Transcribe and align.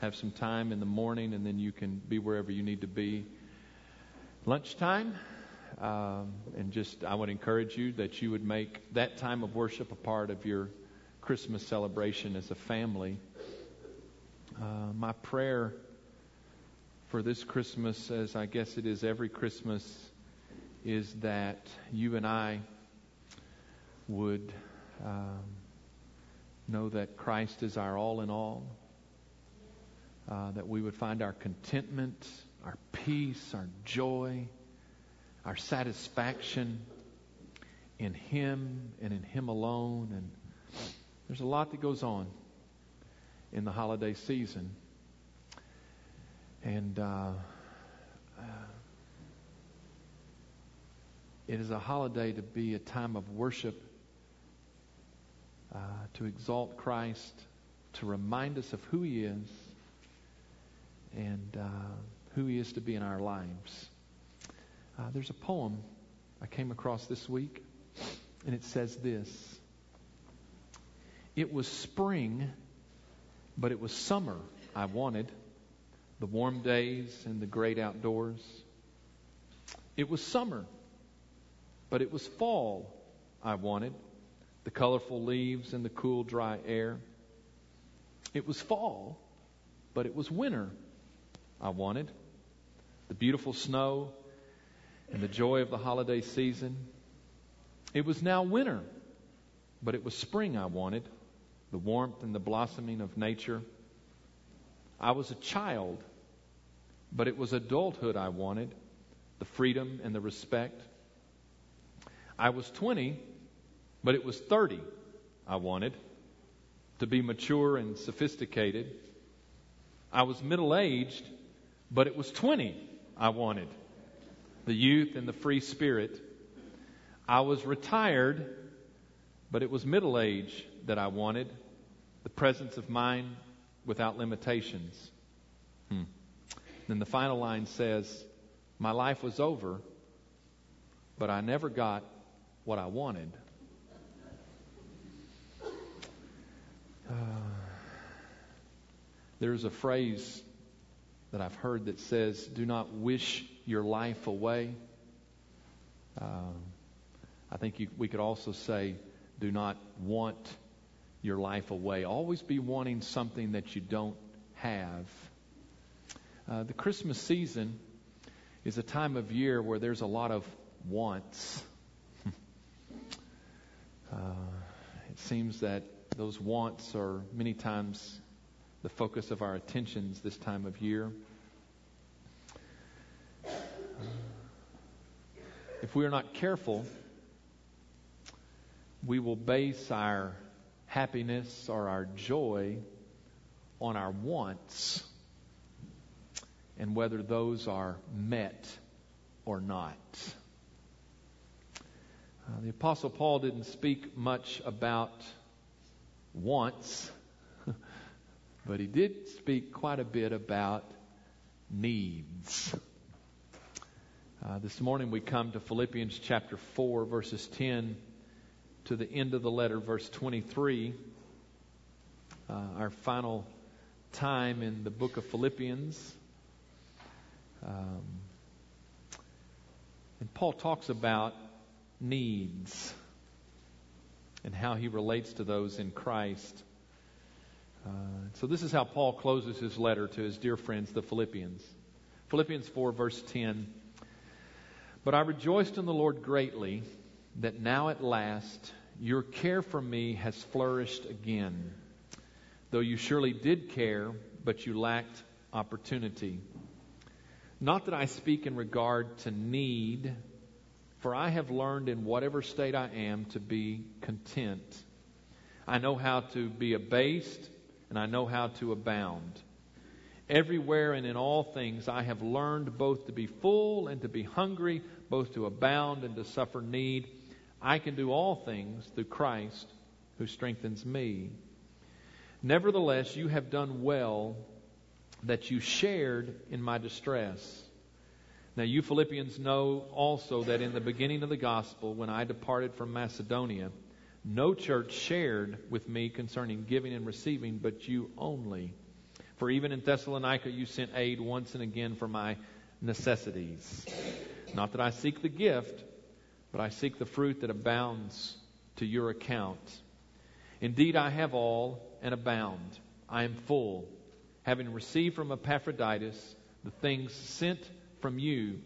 have 0.00 0.14
some 0.14 0.30
time 0.30 0.72
in 0.72 0.80
the 0.80 0.86
morning, 0.86 1.34
and 1.34 1.44
then 1.44 1.58
you 1.58 1.72
can 1.72 2.00
be 2.08 2.18
wherever 2.18 2.52
you 2.52 2.62
need 2.62 2.80
to 2.80 2.86
be. 2.86 3.26
Lunchtime, 4.46 5.14
um, 5.80 6.32
and 6.56 6.72
just 6.72 7.04
I 7.04 7.14
would 7.14 7.28
encourage 7.28 7.76
you 7.76 7.92
that 7.92 8.22
you 8.22 8.30
would 8.30 8.44
make 8.44 8.92
that 8.94 9.16
time 9.16 9.42
of 9.42 9.54
worship 9.54 9.92
a 9.92 9.96
part 9.96 10.30
of 10.30 10.46
your 10.46 10.68
Christmas 11.20 11.66
celebration 11.66 12.36
as 12.36 12.50
a 12.50 12.54
family. 12.54 13.18
Uh, 14.60 14.92
my 14.94 15.12
prayer 15.12 15.74
for 17.08 17.22
this 17.22 17.42
Christmas, 17.44 18.10
as 18.10 18.36
I 18.36 18.46
guess 18.46 18.76
it 18.76 18.86
is 18.86 19.02
every 19.02 19.28
Christmas, 19.28 20.10
is 20.84 21.14
that 21.20 21.66
you 21.92 22.16
and 22.16 22.26
I 22.26 22.60
would 24.08 24.52
um, 25.04 25.42
know 26.66 26.88
that 26.88 27.16
Christ 27.16 27.62
is 27.62 27.76
our 27.76 27.96
all 27.96 28.20
in 28.20 28.30
all, 28.30 28.62
uh, 30.30 30.50
that 30.52 30.68
we 30.68 30.82
would 30.82 30.94
find 30.94 31.22
our 31.22 31.32
contentment, 31.32 32.28
our 32.64 32.76
peace, 32.92 33.54
our 33.54 33.66
joy, 33.84 34.46
our 35.44 35.56
satisfaction 35.56 36.80
in 37.98 38.12
Him 38.12 38.92
and 39.00 39.12
in 39.12 39.22
Him 39.22 39.48
alone. 39.48 40.08
And 40.12 40.30
there's 41.28 41.40
a 41.40 41.46
lot 41.46 41.70
that 41.70 41.80
goes 41.80 42.02
on 42.02 42.26
in 43.52 43.64
the 43.64 43.72
holiday 43.72 44.12
season. 44.12 44.70
And 46.62 46.98
uh, 46.98 47.30
uh, 48.38 48.42
it 51.46 51.58
is 51.58 51.70
a 51.70 51.78
holiday 51.78 52.32
to 52.32 52.42
be 52.42 52.74
a 52.74 52.78
time 52.78 53.16
of 53.16 53.30
worship, 53.30 53.80
uh, 55.74 55.78
to 56.14 56.26
exalt 56.26 56.76
Christ, 56.76 57.32
to 57.94 58.06
remind 58.06 58.58
us 58.58 58.74
of 58.74 58.84
who 58.84 59.00
He 59.00 59.24
is 59.24 59.48
and 61.16 61.56
uh, 61.60 61.64
who 62.34 62.46
He 62.46 62.58
is 62.58 62.72
to 62.74 62.80
be 62.80 62.94
in 62.94 63.02
our 63.02 63.20
lives. 63.20 63.88
Uh, 64.98 65.02
there's 65.12 65.30
a 65.30 65.34
poem 65.34 65.78
I 66.42 66.46
came 66.46 66.70
across 66.70 67.06
this 67.06 67.28
week, 67.28 67.62
and 68.46 68.54
it 68.54 68.64
says 68.64 68.96
this 68.96 69.28
It 71.36 71.52
was 71.52 71.66
spring, 71.66 72.50
but 73.56 73.72
it 73.72 73.80
was 73.80 73.92
summer 73.92 74.36
I 74.74 74.86
wanted 74.86 75.30
the 76.20 76.26
warm 76.26 76.62
days 76.62 77.24
and 77.26 77.40
the 77.40 77.46
great 77.46 77.78
outdoors. 77.78 78.40
It 79.96 80.08
was 80.08 80.22
summer, 80.22 80.64
but 81.90 82.02
it 82.02 82.12
was 82.12 82.26
fall 82.26 82.92
I 83.42 83.54
wanted, 83.54 83.94
the 84.64 84.70
colorful 84.70 85.22
leaves 85.22 85.72
and 85.74 85.84
the 85.84 85.90
cool, 85.90 86.24
dry 86.24 86.58
air. 86.66 86.98
It 88.34 88.46
was 88.46 88.60
fall, 88.60 89.18
but 89.94 90.06
it 90.06 90.14
was 90.14 90.30
winter 90.30 90.70
I 91.60 91.70
wanted, 91.70 92.10
the 93.08 93.14
beautiful 93.14 93.52
snow 93.52 94.12
and 95.12 95.22
the 95.22 95.28
joy 95.28 95.62
of 95.62 95.70
the 95.70 95.78
holiday 95.78 96.20
season. 96.20 96.76
It 97.94 98.04
was 98.04 98.22
now 98.22 98.42
winter, 98.42 98.80
but 99.82 99.94
it 99.94 100.04
was 100.04 100.16
spring 100.16 100.56
I 100.56 100.66
wanted, 100.66 101.08
the 101.70 101.78
warmth 101.78 102.22
and 102.22 102.34
the 102.34 102.40
blossoming 102.40 103.00
of 103.00 103.16
nature. 103.16 103.62
I 105.00 105.12
was 105.12 105.30
a 105.30 105.36
child, 105.36 106.02
but 107.12 107.28
it 107.28 107.36
was 107.36 107.52
adulthood 107.52 108.16
I 108.16 108.28
wanted, 108.28 108.74
the 109.38 109.44
freedom 109.44 110.00
and 110.02 110.14
the 110.14 110.20
respect. 110.20 110.80
I 112.38 112.50
was 112.50 112.70
20, 112.70 113.18
but 114.04 114.14
it 114.14 114.24
was 114.24 114.38
30 114.38 114.80
I 115.46 115.56
wanted, 115.56 115.94
to 117.00 117.06
be 117.06 117.22
mature 117.22 117.76
and 117.76 117.96
sophisticated. 117.96 118.92
I 120.12 120.22
was 120.22 120.42
middle 120.42 120.74
aged, 120.74 121.24
but 121.90 122.06
it 122.06 122.16
was 122.16 122.30
20 122.30 122.76
I 123.16 123.30
wanted, 123.30 123.68
the 124.64 124.74
youth 124.74 125.16
and 125.16 125.26
the 125.26 125.32
free 125.32 125.60
spirit. 125.60 126.20
I 127.28 127.40
was 127.40 127.64
retired, 127.64 128.56
but 129.50 129.62
it 129.62 129.70
was 129.70 129.84
middle 129.84 130.18
age 130.18 130.64
that 130.86 130.98
I 130.98 131.08
wanted, 131.08 131.48
the 132.22 132.28
presence 132.28 132.76
of 132.76 132.88
mind 132.88 133.36
without 133.84 134.18
limitations. 134.18 135.10
Hmm. 135.88 136.02
Then 136.86 136.98
the 136.98 137.06
final 137.06 137.38
line 137.38 137.66
says, 137.66 138.24
My 138.78 138.92
life 138.92 139.22
was 139.22 139.40
over, 139.40 139.80
but 141.18 141.30
I 141.30 141.40
never 141.40 141.68
got 141.68 142.04
what 142.64 142.78
I 142.78 142.86
wanted. 142.86 143.32
Uh, 147.10 147.14
there's 149.40 149.64
a 149.64 149.70
phrase 149.70 150.42
that 151.32 151.40
I've 151.40 151.54
heard 151.56 151.86
that 151.86 152.00
says, 152.00 152.44
Do 152.46 152.64
not 152.64 152.92
wish 152.92 153.44
your 153.66 153.82
life 153.82 154.26
away. 154.26 154.74
Uh, 156.20 156.52
I 157.50 157.56
think 157.56 157.80
you, 157.80 157.88
we 157.96 158.08
could 158.08 158.20
also 158.20 158.52
say, 158.52 158.94
Do 159.38 159.50
not 159.50 159.76
want 160.00 160.38
your 161.22 161.36
life 161.36 161.70
away. 161.70 162.04
Always 162.04 162.42
be 162.42 162.58
wanting 162.58 163.02
something 163.02 163.52
that 163.52 163.74
you 163.74 163.80
don't 163.80 164.16
have. 164.54 165.06
Uh, 166.50 166.62
the 166.62 166.72
Christmas 166.72 167.20
season 167.20 167.78
is 168.64 168.78
a 168.78 168.82
time 168.82 169.16
of 169.16 169.30
year 169.32 169.60
where 169.60 169.78
there's 169.78 170.00
a 170.00 170.06
lot 170.06 170.30
of 170.30 170.44
wants. 170.88 171.62
uh, 174.12 174.16
it 175.10 175.18
seems 175.20 175.60
that 175.60 175.82
those 176.16 176.40
wants 176.40 176.94
are 176.94 177.20
many 177.34 177.52
times 177.52 178.20
the 178.82 178.88
focus 178.88 179.30
of 179.30 179.42
our 179.42 179.54
attentions 179.54 180.20
this 180.20 180.36
time 180.36 180.66
of 180.66 180.80
year. 180.80 181.10
If 185.82 185.94
we 185.94 186.04
are 186.04 186.10
not 186.10 186.34
careful, 186.34 186.84
we 189.06 189.18
will 189.18 189.36
base 189.36 189.90
our 189.90 190.34
happiness 190.86 191.68
or 191.68 191.88
our 191.88 192.06
joy 192.16 192.78
on 193.80 193.96
our 193.96 194.10
wants 194.10 195.04
and 196.78 196.94
whether 196.94 197.22
those 197.22 197.68
are 197.68 197.96
met 198.16 198.68
or 199.44 199.60
not. 199.60 199.96
Uh, 202.46 202.60
the 202.62 202.70
Apostle 202.70 203.10
Paul 203.10 203.40
didn't 203.40 203.64
speak 203.64 204.16
much 204.16 204.62
about 204.64 205.22
wants, 206.34 207.10
but 208.68 208.80
he 208.80 208.86
did 208.86 209.26
speak 209.28 209.72
quite 209.72 209.98
a 209.98 210.04
bit 210.04 210.30
about 210.30 210.84
needs. 211.70 212.76
Uh, 214.44 214.58
this 214.58 214.78
morning 214.78 215.10
we 215.10 215.20
come 215.20 215.50
to 215.52 215.58
Philippians 215.58 216.18
chapter 216.18 216.58
4, 216.74 217.06
verses 217.06 217.46
10 217.56 217.96
to 218.84 218.96
the 218.96 219.10
end 219.10 219.32
of 219.32 219.40
the 219.40 219.50
letter, 219.50 219.80
verse 219.80 220.06
23. 220.10 220.92
Uh, 222.50 222.52
our 222.78 222.90
final 222.90 223.46
time 224.12 224.62
in 224.62 224.84
the 224.84 224.90
book 224.90 225.16
of 225.16 225.24
Philippians. 225.24 226.14
Um, 227.66 228.02
and 230.20 230.34
Paul 230.34 230.52
talks 230.52 230.90
about 230.90 231.34
needs 232.02 232.92
and 234.44 234.54
how 234.54 234.74
he 234.74 234.88
relates 234.88 235.32
to 235.34 235.44
those 235.44 235.78
in 235.78 235.90
Christ. 235.90 236.62
Uh, 237.86 237.90
so, 238.34 238.46
this 238.46 238.62
is 238.62 238.72
how 238.72 238.84
Paul 238.84 239.14
closes 239.14 239.58
his 239.58 239.78
letter 239.78 240.08
to 240.08 240.20
his 240.20 240.38
dear 240.38 240.56
friends, 240.56 240.92
the 240.92 241.02
Philippians. 241.02 241.62
Philippians 242.28 242.68
4, 242.68 242.92
verse 242.92 243.22
10. 243.28 243.66
But 245.04 245.14
I 245.14 245.20
rejoiced 245.20 245.78
in 245.78 245.86
the 245.86 245.94
Lord 245.94 246.22
greatly 246.22 246.82
that 247.40 247.60
now 247.60 247.88
at 247.88 248.02
last 248.02 248.72
your 249.00 249.22
care 249.22 249.62
for 249.62 249.80
me 249.80 250.14
has 250.14 250.34
flourished 250.34 251.04
again. 251.06 251.72
Though 252.70 252.80
you 252.80 252.96
surely 252.96 253.32
did 253.32 253.70
care, 253.70 254.12
but 254.44 254.66
you 254.66 254.78
lacked 254.78 255.22
opportunity. 255.52 256.40
Not 257.60 257.86
that 257.86 257.94
I 257.94 258.04
speak 258.04 258.46
in 258.46 258.54
regard 258.56 259.18
to 259.18 259.30
need, 259.30 260.14
for 261.00 261.14
I 261.14 261.28
have 261.28 261.50
learned 261.50 261.88
in 261.88 262.04
whatever 262.04 262.42
state 262.42 262.74
I 262.74 262.88
am 262.88 263.24
to 263.26 263.40
be 263.40 263.84
content. 264.00 264.82
I 265.66 265.78
know 265.78 265.96
how 265.96 266.20
to 266.20 266.48
be 266.48 266.74
abased, 266.74 267.48
and 267.90 267.98
I 267.98 268.06
know 268.06 268.26
how 268.26 268.48
to 268.58 268.72
abound. 268.72 269.40
Everywhere 270.28 270.92
and 270.92 271.06
in 271.06 271.16
all 271.16 271.42
things 271.42 271.88
I 271.88 272.02
have 272.02 272.20
learned 272.20 272.76
both 272.76 273.06
to 273.06 273.12
be 273.12 273.26
full 273.26 273.88
and 273.88 274.02
to 274.02 274.08
be 274.08 274.22
hungry, 274.22 274.82
both 275.08 275.32
to 275.34 275.46
abound 275.46 276.04
and 276.04 276.16
to 276.16 276.24
suffer 276.24 276.60
need. 276.60 277.08
I 277.62 277.78
can 277.78 277.94
do 277.94 278.12
all 278.12 278.36
things 278.36 278.86
through 278.94 279.04
Christ 279.04 279.66
who 280.18 280.26
strengthens 280.26 280.84
me. 280.84 281.30
Nevertheless, 282.42 283.16
you 283.16 283.28
have 283.28 283.50
done 283.50 283.82
well 283.82 284.36
that 285.24 285.50
you 285.50 285.60
shared 285.60 286.34
in 286.50 286.62
my 286.62 286.78
distress. 286.78 287.62
Now, 288.54 288.64
you 288.64 288.82
Philippians 288.82 289.38
know 289.38 289.84
also 289.92 290.42
that 290.44 290.60
in 290.60 290.72
the 290.72 290.80
beginning 290.80 291.22
of 291.22 291.28
the 291.28 291.36
gospel, 291.36 291.94
when 291.94 292.10
I 292.10 292.24
departed 292.24 292.74
from 292.74 292.92
Macedonia, 292.92 293.70
no 294.28 294.52
church 294.52 294.92
shared 294.92 295.58
with 295.70 295.88
me 295.88 296.10
concerning 296.10 296.64
giving 296.64 296.92
and 296.92 297.06
receiving, 297.06 297.56
but 297.56 297.88
you 297.88 298.10
only. 298.18 298.74
For 299.38 299.48
even 299.50 299.72
in 299.72 299.80
Thessalonica 299.80 300.50
you 300.50 300.66
sent 300.66 300.90
aid 300.94 301.18
once 301.18 301.54
and 301.54 301.62
again 301.62 301.96
for 301.96 302.06
my 302.06 302.36
necessities. 302.82 303.86
Not 304.54 304.72
that 304.72 304.82
I 304.82 304.90
seek 304.90 305.22
the 305.22 305.30
gift, 305.30 305.82
but 306.52 306.60
I 306.60 306.68
seek 306.68 306.98
the 306.98 307.06
fruit 307.06 307.40
that 307.40 307.48
abounds 307.48 308.36
to 308.76 308.84
your 308.84 309.08
account. 309.08 309.80
Indeed, 310.60 310.94
I 310.94 311.08
have 311.08 311.32
all 311.32 311.80
and 312.02 312.12
abound. 312.12 312.78
I 313.08 313.22
am 313.22 313.34
full, 313.46 313.88
having 314.42 314.74
received 314.74 315.16
from 315.16 315.32
Epaphroditus 315.32 316.36
the 316.64 316.70
things 316.70 317.14
sent 317.14 317.60
from 318.00 318.18
you, 318.18 318.60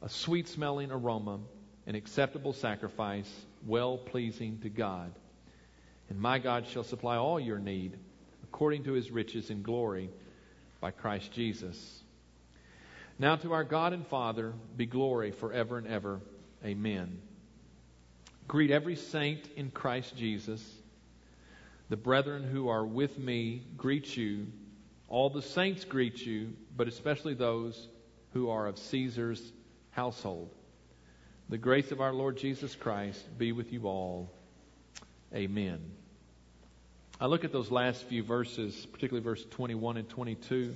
a 0.00 0.08
sweet 0.08 0.46
smelling 0.46 0.92
aroma, 0.92 1.40
an 1.86 1.96
acceptable 1.96 2.52
sacrifice, 2.52 3.30
well 3.66 3.98
pleasing 3.98 4.58
to 4.62 4.68
God. 4.68 5.12
And 6.08 6.20
my 6.20 6.38
God 6.38 6.66
shall 6.66 6.84
supply 6.84 7.16
all 7.16 7.40
your 7.40 7.58
need 7.58 7.96
according 8.44 8.84
to 8.84 8.92
his 8.92 9.10
riches 9.10 9.50
in 9.50 9.62
glory 9.62 10.10
by 10.80 10.90
Christ 10.90 11.32
Jesus. 11.32 12.02
Now 13.18 13.36
to 13.36 13.52
our 13.52 13.64
God 13.64 13.92
and 13.92 14.06
Father 14.06 14.52
be 14.76 14.86
glory 14.86 15.30
forever 15.30 15.78
and 15.78 15.86
ever. 15.86 16.20
Amen. 16.64 17.18
Greet 18.48 18.70
every 18.70 18.96
saint 18.96 19.48
in 19.56 19.70
Christ 19.70 20.16
Jesus. 20.16 20.62
The 21.88 21.96
brethren 21.96 22.42
who 22.42 22.68
are 22.68 22.84
with 22.84 23.18
me 23.18 23.62
greet 23.76 24.16
you. 24.16 24.46
All 25.08 25.30
the 25.30 25.42
saints 25.42 25.84
greet 25.84 26.24
you, 26.24 26.52
but 26.76 26.88
especially 26.88 27.34
those 27.34 27.88
who 28.32 28.50
are 28.50 28.66
of 28.66 28.78
Caesar's 28.78 29.52
household. 29.90 30.50
The 31.52 31.58
grace 31.58 31.92
of 31.92 32.00
our 32.00 32.14
Lord 32.14 32.38
Jesus 32.38 32.74
Christ 32.74 33.22
be 33.36 33.52
with 33.52 33.74
you 33.74 33.86
all. 33.86 34.32
Amen. 35.34 35.80
I 37.20 37.26
look 37.26 37.44
at 37.44 37.52
those 37.52 37.70
last 37.70 38.04
few 38.04 38.22
verses, 38.22 38.86
particularly 38.90 39.22
verse 39.22 39.44
21 39.50 39.98
and 39.98 40.08
22, 40.08 40.74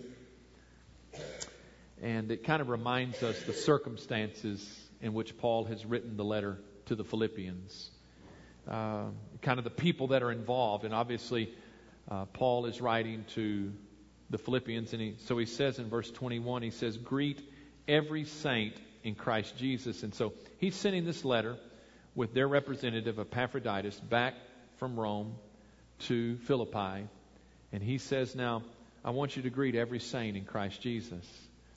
and 2.03 2.31
it 2.31 2.45
kind 2.45 2.61
of 2.61 2.69
reminds 2.69 3.23
us 3.23 3.43
the 3.45 3.55
circumstances 3.55 4.79
in 5.01 5.15
which 5.15 5.39
Paul 5.39 5.65
has 5.65 5.87
written 5.87 6.19
the 6.19 6.25
letter 6.25 6.59
to 6.85 6.95
the 6.95 7.05
Philippians. 7.05 7.91
Uh, 8.71 9.05
kind 9.41 9.57
of 9.59 9.65
the 9.65 9.71
people 9.71 10.09
that 10.09 10.23
are 10.23 10.31
involved, 10.31 10.85
and 10.85 10.93
obviously 10.93 11.55
uh, 12.11 12.27
Paul 12.27 12.67
is 12.67 12.83
writing 12.83 13.25
to 13.29 13.73
the 14.29 14.37
Philippians, 14.37 14.93
and 14.93 15.01
he, 15.01 15.15
so 15.25 15.39
he 15.39 15.47
says 15.47 15.79
in 15.79 15.89
verse 15.89 16.11
21, 16.11 16.61
he 16.61 16.71
says, 16.71 16.99
"Greet 16.99 17.41
every 17.89 18.27
saint 18.27 18.75
in 19.07 19.15
Christ 19.15 19.57
Jesus." 19.57 20.03
And 20.03 20.15
so 20.15 20.35
he's 20.59 20.75
sending 20.75 21.05
this 21.05 21.25
letter 21.25 21.57
with 22.15 22.35
their 22.35 22.49
representative 22.49 23.19
Epaphroditus 23.19 24.01
back 24.01 24.35
from 24.79 24.99
Rome 24.99 25.35
to 26.01 26.37
Philippi. 26.39 27.07
And 27.73 27.83
he 27.83 27.99
says, 27.99 28.35
Now, 28.35 28.63
I 29.05 29.11
want 29.11 29.37
you 29.37 29.43
to 29.43 29.51
greet 29.51 29.75
every 29.75 30.01
saint 30.01 30.37
in 30.37 30.45
Christ 30.45 30.81
Jesus. 30.81 31.25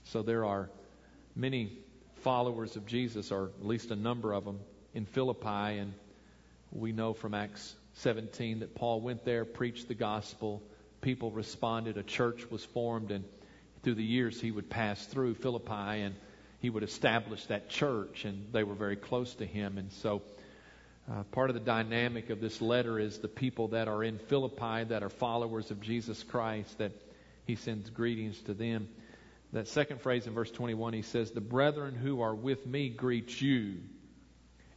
So 0.05 0.23
there 0.23 0.45
are 0.45 0.69
many 1.35 1.77
followers 2.21 2.75
of 2.75 2.85
Jesus, 2.85 3.31
or 3.31 3.51
at 3.59 3.65
least 3.65 3.91
a 3.91 3.95
number 3.95 4.33
of 4.33 4.45
them, 4.45 4.59
in 4.93 5.05
Philippi. 5.05 5.77
And 5.77 5.93
we 6.71 6.91
know 6.91 7.13
from 7.13 7.33
Acts 7.33 7.75
17 7.95 8.59
that 8.59 8.75
Paul 8.75 9.01
went 9.01 9.25
there, 9.25 9.45
preached 9.45 9.87
the 9.87 9.93
gospel, 9.93 10.61
people 11.01 11.31
responded, 11.31 11.97
a 11.97 12.03
church 12.03 12.49
was 12.49 12.63
formed, 12.63 13.11
and 13.11 13.23
through 13.83 13.95
the 13.95 14.03
years 14.03 14.39
he 14.39 14.51
would 14.51 14.69
pass 14.69 15.05
through 15.05 15.35
Philippi 15.35 16.01
and 16.01 16.15
he 16.59 16.69
would 16.69 16.83
establish 16.83 17.45
that 17.45 17.69
church, 17.69 18.25
and 18.25 18.51
they 18.51 18.63
were 18.63 18.75
very 18.75 18.95
close 18.95 19.33
to 19.35 19.45
him. 19.45 19.77
And 19.77 19.91
so 19.91 20.21
uh, 21.09 21.23
part 21.31 21.49
of 21.49 21.53
the 21.53 21.61
dynamic 21.61 22.29
of 22.29 22.41
this 22.41 22.61
letter 22.61 22.99
is 22.99 23.19
the 23.19 23.27
people 23.27 23.69
that 23.69 23.87
are 23.87 24.03
in 24.03 24.19
Philippi 24.19 24.83
that 24.89 25.01
are 25.01 25.09
followers 25.09 25.71
of 25.71 25.81
Jesus 25.81 26.21
Christ, 26.23 26.77
that 26.77 26.91
he 27.45 27.55
sends 27.55 27.89
greetings 27.89 28.39
to 28.43 28.53
them. 28.53 28.89
That 29.53 29.67
second 29.67 30.01
phrase 30.01 30.27
in 30.27 30.33
verse 30.33 30.51
21, 30.51 30.93
he 30.93 31.01
says, 31.01 31.31
The 31.31 31.41
brethren 31.41 31.95
who 31.95 32.21
are 32.21 32.35
with 32.35 32.67
me 32.67 32.89
greet 32.89 33.41
you. 33.41 33.77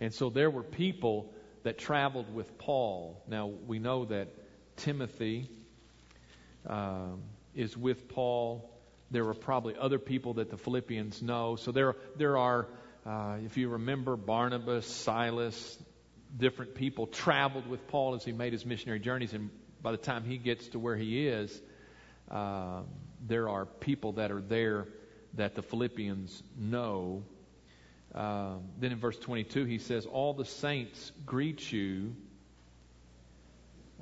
And 0.01 0.15
so 0.15 0.31
there 0.31 0.51
were 0.51 0.63
people 0.63 1.33
that 1.65 1.79
traveled 1.79 2.35
with 2.35 2.59
Paul. 2.59 3.23
Now, 3.29 3.47
we 3.47 3.79
know 3.79 4.07
that 4.07 4.29
Timothy 4.77 5.51
uh, 6.67 7.09
is 7.55 7.77
with 7.77 8.09
Paul. 8.09 8.72
There 9.13 9.27
were 9.27 9.35
probably 9.35 9.75
other 9.79 9.99
people 9.99 10.35
that 10.35 10.49
the 10.49 10.57
Philippians 10.57 11.21
know. 11.21 11.57
So 11.57 11.71
there, 11.71 11.97
there 12.17 12.39
are, 12.39 12.67
uh, 13.05 13.37
if 13.45 13.59
you 13.59 13.69
remember, 13.69 14.17
Barnabas, 14.17 14.87
Silas, 14.87 15.79
different 16.37 16.75
people 16.75 17.07
traveled 17.07 17.69
with 17.69 17.87
Paul 17.89 18.15
as 18.15 18.25
he 18.25 18.33
made 18.33 18.55
his 18.55 18.65
missionary 18.65 19.01
journeys, 19.01 19.35
and 19.35 19.51
by 19.83 19.91
the 19.91 19.99
time 19.99 20.25
he 20.25 20.39
gets 20.39 20.69
to 20.69 20.79
where 20.79 20.97
he 20.97 21.29
is, 21.29 21.61
uh, 22.31 22.81
there 23.29 23.51
are 23.51 23.67
people 23.67 24.13
that 24.13 24.31
are 24.33 24.41
there 24.41 24.87
that 25.35 25.55
the 25.55 25.63
Philippians 25.63 26.43
know. 26.59 27.23
Uh, 28.15 28.55
then 28.81 28.93
in 28.93 28.99
verse 28.99 29.19
22, 29.19 29.67
he 29.67 29.77
says, 29.77 30.07
All 30.07 30.33
the 30.33 30.47
saints 30.47 31.13
greet 31.27 31.71
you, 31.71 32.17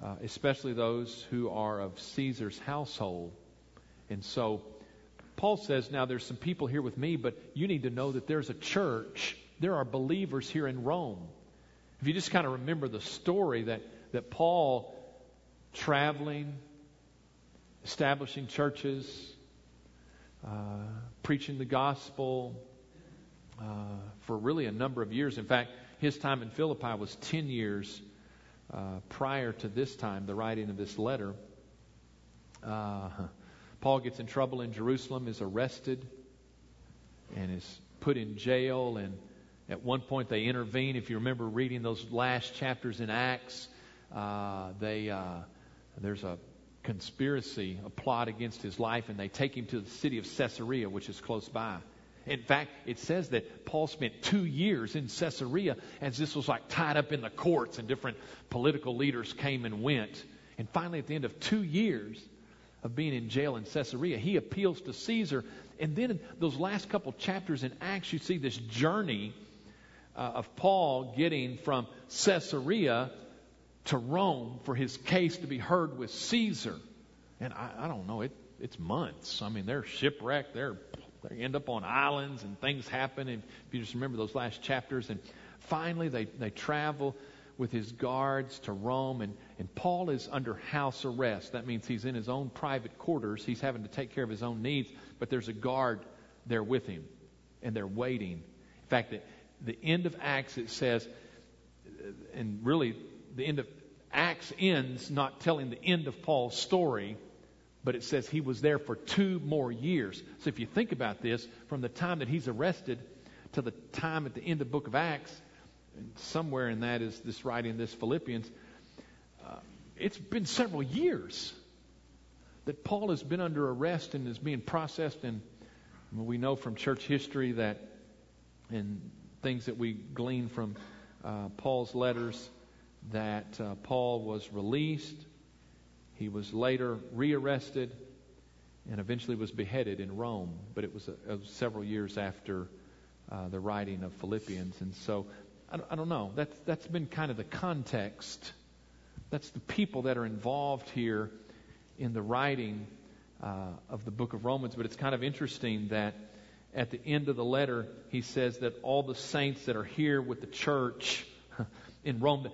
uh, 0.01 0.15
especially 0.23 0.73
those 0.73 1.27
who 1.31 1.51
are 1.51 1.81
of 1.81 1.99
Caesar's 1.99 2.59
household. 2.61 3.33
And 4.09 4.25
so 4.25 4.63
Paul 5.41 5.57
says, 5.57 5.91
Now 5.91 6.05
there's 6.05 6.27
some 6.27 6.37
people 6.37 6.67
here 6.67 6.83
with 6.83 6.99
me, 6.99 7.17
but 7.17 7.35
you 7.55 7.67
need 7.67 7.85
to 7.85 7.91
know 7.91 8.13
that 8.13 8.27
there's 8.27 8.51
a 8.51 8.55
church. 8.55 9.39
There 9.59 9.77
are 9.77 9.87
believers 9.87 10.51
here 10.51 10.67
in 10.67 10.85
Rome. 10.85 11.27
If 12.03 12.07
you 12.07 12.13
just 12.13 12.31
kind 12.31 12.47
of 12.47 12.53
remember 12.53 12.89
the 12.89 13.01
story 13.01 13.63
that, 13.63 13.81
that 14.13 14.31
Paul 14.31 14.95
traveling, 15.73 16.53
establishing 17.87 18.49
churches, 18.49 19.33
uh, 20.47 20.85
preaching 21.23 21.57
the 21.57 21.65
gospel 21.65 22.55
uh, 23.59 23.65
for 24.27 24.37
really 24.37 24.67
a 24.67 24.73
number 24.73 25.01
of 25.01 25.11
years. 25.11 25.39
In 25.39 25.47
fact, 25.47 25.71
his 26.01 26.19
time 26.19 26.43
in 26.43 26.51
Philippi 26.51 26.95
was 26.99 27.17
10 27.17 27.49
years 27.49 28.03
uh, 28.75 29.01
prior 29.09 29.53
to 29.53 29.69
this 29.69 29.97
time, 29.97 30.27
the 30.27 30.35
writing 30.35 30.69
of 30.69 30.77
this 30.77 30.99
letter. 30.99 31.33
Uh, 32.63 33.09
Paul 33.81 34.01
gets 34.01 34.21
in 34.21 34.27
trouble 34.27 34.61
in 34.61 34.73
Jerusalem, 34.73 35.29
is 35.29 35.41
arrested, 35.41 36.07
and 37.37 37.51
is 37.57 37.81
put 38.01 38.17
in 38.17 38.37
jail 38.37 38.97
and 38.97 39.17
at 39.71 39.85
one 39.85 40.01
point, 40.01 40.29
they 40.29 40.45
intervene. 40.45 40.97
If 40.97 41.11
you 41.11 41.17
remember 41.19 41.47
reading 41.47 41.83
those 41.83 42.05
last 42.11 42.57
chapters 42.57 42.99
in 43.01 43.09
Acts, 43.09 43.69
uh, 44.13 44.71
they 44.81 45.09
uh, 45.09 45.43
there's 45.99 46.25
a 46.25 46.39
conspiracy, 46.83 47.79
a 47.85 47.91
plot 47.91 48.27
against 48.27 48.63
his 48.63 48.81
life, 48.81 49.09
and 49.09 49.17
they 49.17 49.29
take 49.29 49.57
him 49.57 49.67
to 49.67 49.81
the 49.81 49.89
city 49.89 50.19
of 50.19 50.27
Caesarea, 50.37 50.89
which 50.89 51.09
is 51.09 51.21
close 51.21 51.49
by. 51.49 51.77
In 52.27 52.43
fact, 52.43 52.71
it 52.85 52.99
says 52.99 53.29
that 53.29 53.65
Paul 53.65 53.87
spent 53.87 54.23
two 54.23 54.45
years 54.45 54.97
in 54.97 55.07
Caesarea 55.07 55.77
as 56.01 56.19
this 56.19 56.35
was 56.35 56.49
like 56.49 56.63
tied 56.69 56.97
up 56.97 57.13
in 57.13 57.21
the 57.21 57.31
courts, 57.31 57.79
and 57.79 57.87
different 57.87 58.17
political 58.51 58.97
leaders 58.97 59.33
came 59.33 59.65
and 59.65 59.85
went. 59.85 60.25
And 60.59 60.69
finally, 60.71 60.99
at 60.99 61.07
the 61.07 61.15
end 61.15 61.25
of 61.25 61.39
two 61.39 61.63
years 61.63 62.21
of 62.83 62.95
being 62.95 63.15
in 63.15 63.29
jail 63.29 63.57
in 63.57 63.65
Caesarea, 63.65 64.19
he 64.19 64.37
appeals 64.37 64.81
to 64.83 64.93
Caesar. 64.93 65.45
And 65.79 65.95
then 65.97 66.13
in 66.13 66.21
those 66.39 66.57
last 66.57 66.89
couple 66.89 67.13
chapters 67.13 67.63
in 67.63 67.73
Acts, 67.81 68.13
you 68.13 68.19
see 68.19 68.39
this 68.39 68.57
journey 68.57 69.35
uh, 70.17 70.21
of 70.35 70.57
Paul 70.57 71.15
getting 71.17 71.59
from 71.59 71.87
Caesarea 72.25 73.11
to 73.87 73.99
Rome 73.99 74.61
for 74.65 74.75
his 74.75 74.97
case 74.97 75.37
to 75.39 75.47
be 75.47 75.59
heard 75.59 75.99
with 75.99 76.11
Caesar. 76.11 76.77
And 77.41 77.53
I, 77.53 77.71
I 77.81 77.89
don't 77.89 78.07
know, 78.07 78.23
it, 78.23 78.33
it's 78.61 78.79
months. 78.79 79.43
I 79.43 79.49
mean, 79.49 79.67
they're 79.67 79.85
shipwrecked. 79.85 80.55
They're, 80.55 80.77
they 81.29 81.37
end 81.37 81.57
up 81.57 81.69
on 81.69 81.85
islands 81.85 82.43
and 82.43 82.61
things 82.61 82.87
happen. 82.89 83.29
And 83.29 83.43
if 83.69 83.75
you 83.75 83.81
just 83.81 83.95
remember 83.95 84.17
those 84.17 84.35
last 84.35 84.63
chapters. 84.63 85.09
And 85.11 85.19
finally, 85.61 86.09
they, 86.09 86.25
they 86.25 86.51
travel 86.51 87.17
with 87.59 87.73
his 87.73 87.93
guards 87.93 88.59
to 88.61 88.73
Rome. 88.73 89.21
And, 89.21 89.37
and 89.59 89.73
Paul 89.75 90.11
is 90.11 90.29
under 90.31 90.55
house 90.71 91.05
arrest. 91.05 91.53
That 91.53 91.67
means 91.67 91.87
he's 91.87 92.05
in 92.05 92.15
his 92.15 92.29
own 92.29 92.51
private 92.51 92.99
quarters. 92.99 93.45
He's 93.45 93.61
having 93.61 93.83
to 93.83 93.89
take 93.89 94.15
care 94.15 94.25
of 94.25 94.31
his 94.31 94.43
own 94.43 94.63
needs. 94.63 94.91
But 95.19 95.31
there's 95.31 95.49
a 95.49 95.53
guard 95.53 96.01
there 96.47 96.63
with 96.63 96.87
him. 96.87 97.05
And 97.63 97.75
they're 97.75 97.87
waiting. 97.87 98.33
In 98.33 98.89
fact, 98.89 99.15
the 99.65 99.79
end 99.83 100.07
of 100.07 100.17
Acts, 100.21 100.57
it 100.59 100.71
says, 100.71 101.07
and 102.35 102.61
really 102.65 102.97
the 103.37 103.47
end 103.47 103.59
of 103.59 103.67
Acts 104.13 104.53
ends 104.59 105.11
not 105.11 105.41
telling 105.41 105.71
the 105.71 105.83
end 105.85 106.09
of 106.09 106.23
Paul's 106.23 106.57
story, 106.57 107.17
but 107.85 107.95
it 107.95 108.03
says 108.03 108.29
he 108.29 108.41
was 108.41 108.61
there 108.61 108.79
for 108.79 108.97
two 108.97 109.41
more 109.41 109.71
years. 109.71 110.23
So 110.41 110.49
if 110.49 110.59
you 110.59 110.67
think 110.67 110.93
about 110.93 111.23
this, 111.23 111.47
from 111.69 111.81
the 111.81 111.89
time 111.89 112.19
that 112.19 112.29
he's 112.29 112.49
arrested 112.49 112.99
to 113.53 113.63
the 113.63 113.71
time 113.93 114.27
at 114.27 114.35
the 114.35 114.43
end 114.43 114.61
of 114.61 114.67
the 114.67 114.73
book 114.73 114.87
of 114.87 114.95
Acts, 114.95 115.35
somewhere 116.17 116.69
in 116.69 116.81
that 116.81 117.03
is 117.03 117.19
this 117.21 117.45
writing, 117.45 117.77
this 117.77 117.93
Philippians, 117.95 118.51
uh, 119.47 119.57
it's 119.97 120.19
been 120.19 120.47
several 120.47 120.83
years 120.83 121.53
that 122.65 122.85
Paul 122.85 123.11
has 123.11 123.23
been 123.23 123.41
under 123.41 123.69
arrest 123.69 124.15
and 124.15 124.29
is 124.29 124.39
being 124.39 124.61
processed. 124.61 125.25
And 125.25 125.41
we 126.13 126.39
know 126.39 126.57
from 126.57 126.75
church 126.75 127.05
history 127.05 127.53
that 127.53 127.79
and 128.71 129.01
things 129.43 129.67
that 129.67 129.77
we 129.77 129.93
glean 129.95 130.49
from 130.49 130.77
uh, 131.25 131.49
Paul's 131.57 131.95
letters 131.95 132.49
that 133.13 133.59
uh, 133.61 133.75
Paul 133.83 134.23
was 134.23 134.53
released. 134.53 135.17
He 136.15 136.29
was 136.29 136.53
later 136.53 136.99
rearrested. 137.13 137.97
and 138.91 139.01
eventually 139.01 139.37
was 139.37 139.51
beheaded 139.51 140.01
in 140.01 140.17
Rome. 140.17 140.51
But 140.75 140.85
it 140.85 140.95
was, 140.95 141.09
it 141.09 141.19
was 141.27 141.49
several 141.51 141.85
years 141.85 142.19
after 142.19 142.69
uh, 143.31 143.49
the 143.49 143.61
writing 143.61 144.03
of 144.03 144.13
Philippians. 144.15 144.81
And 144.81 144.95
so, 144.95 145.27
I 145.73 145.95
don't, 145.95 146.09
know. 146.09 146.33
That's, 146.35 146.59
that's 146.67 146.87
been 146.87 147.07
kind 147.07 147.31
of 147.31 147.37
the 147.37 147.45
context. 147.45 148.53
That's 149.31 149.49
the 149.51 149.61
people 149.61 150.03
that 150.03 150.19
are 150.19 150.27
involved 150.27 150.89
here 150.91 151.31
in 151.97 152.13
the 152.13 152.23
writing 152.23 152.89
uh, 153.41 153.69
of 153.89 154.05
the 154.05 154.11
book 154.11 154.33
of 154.33 154.45
Romans. 154.45 154.75
But 154.75 154.87
it's 154.87 154.97
kind 154.97 155.15
of 155.15 155.23
interesting 155.23 155.89
that 155.89 156.15
at 156.75 156.91
the 156.91 157.01
end 157.07 157.29
of 157.29 157.37
the 157.37 157.45
letter, 157.45 157.87
he 158.09 158.23
says 158.23 158.59
that 158.59 158.75
all 158.83 159.05
the 159.05 159.15
saints 159.15 159.67
that 159.67 159.77
are 159.77 159.85
here 159.85 160.21
with 160.21 160.41
the 160.41 160.49
church 160.49 161.25
in 162.05 162.19
Rome, 162.19 162.49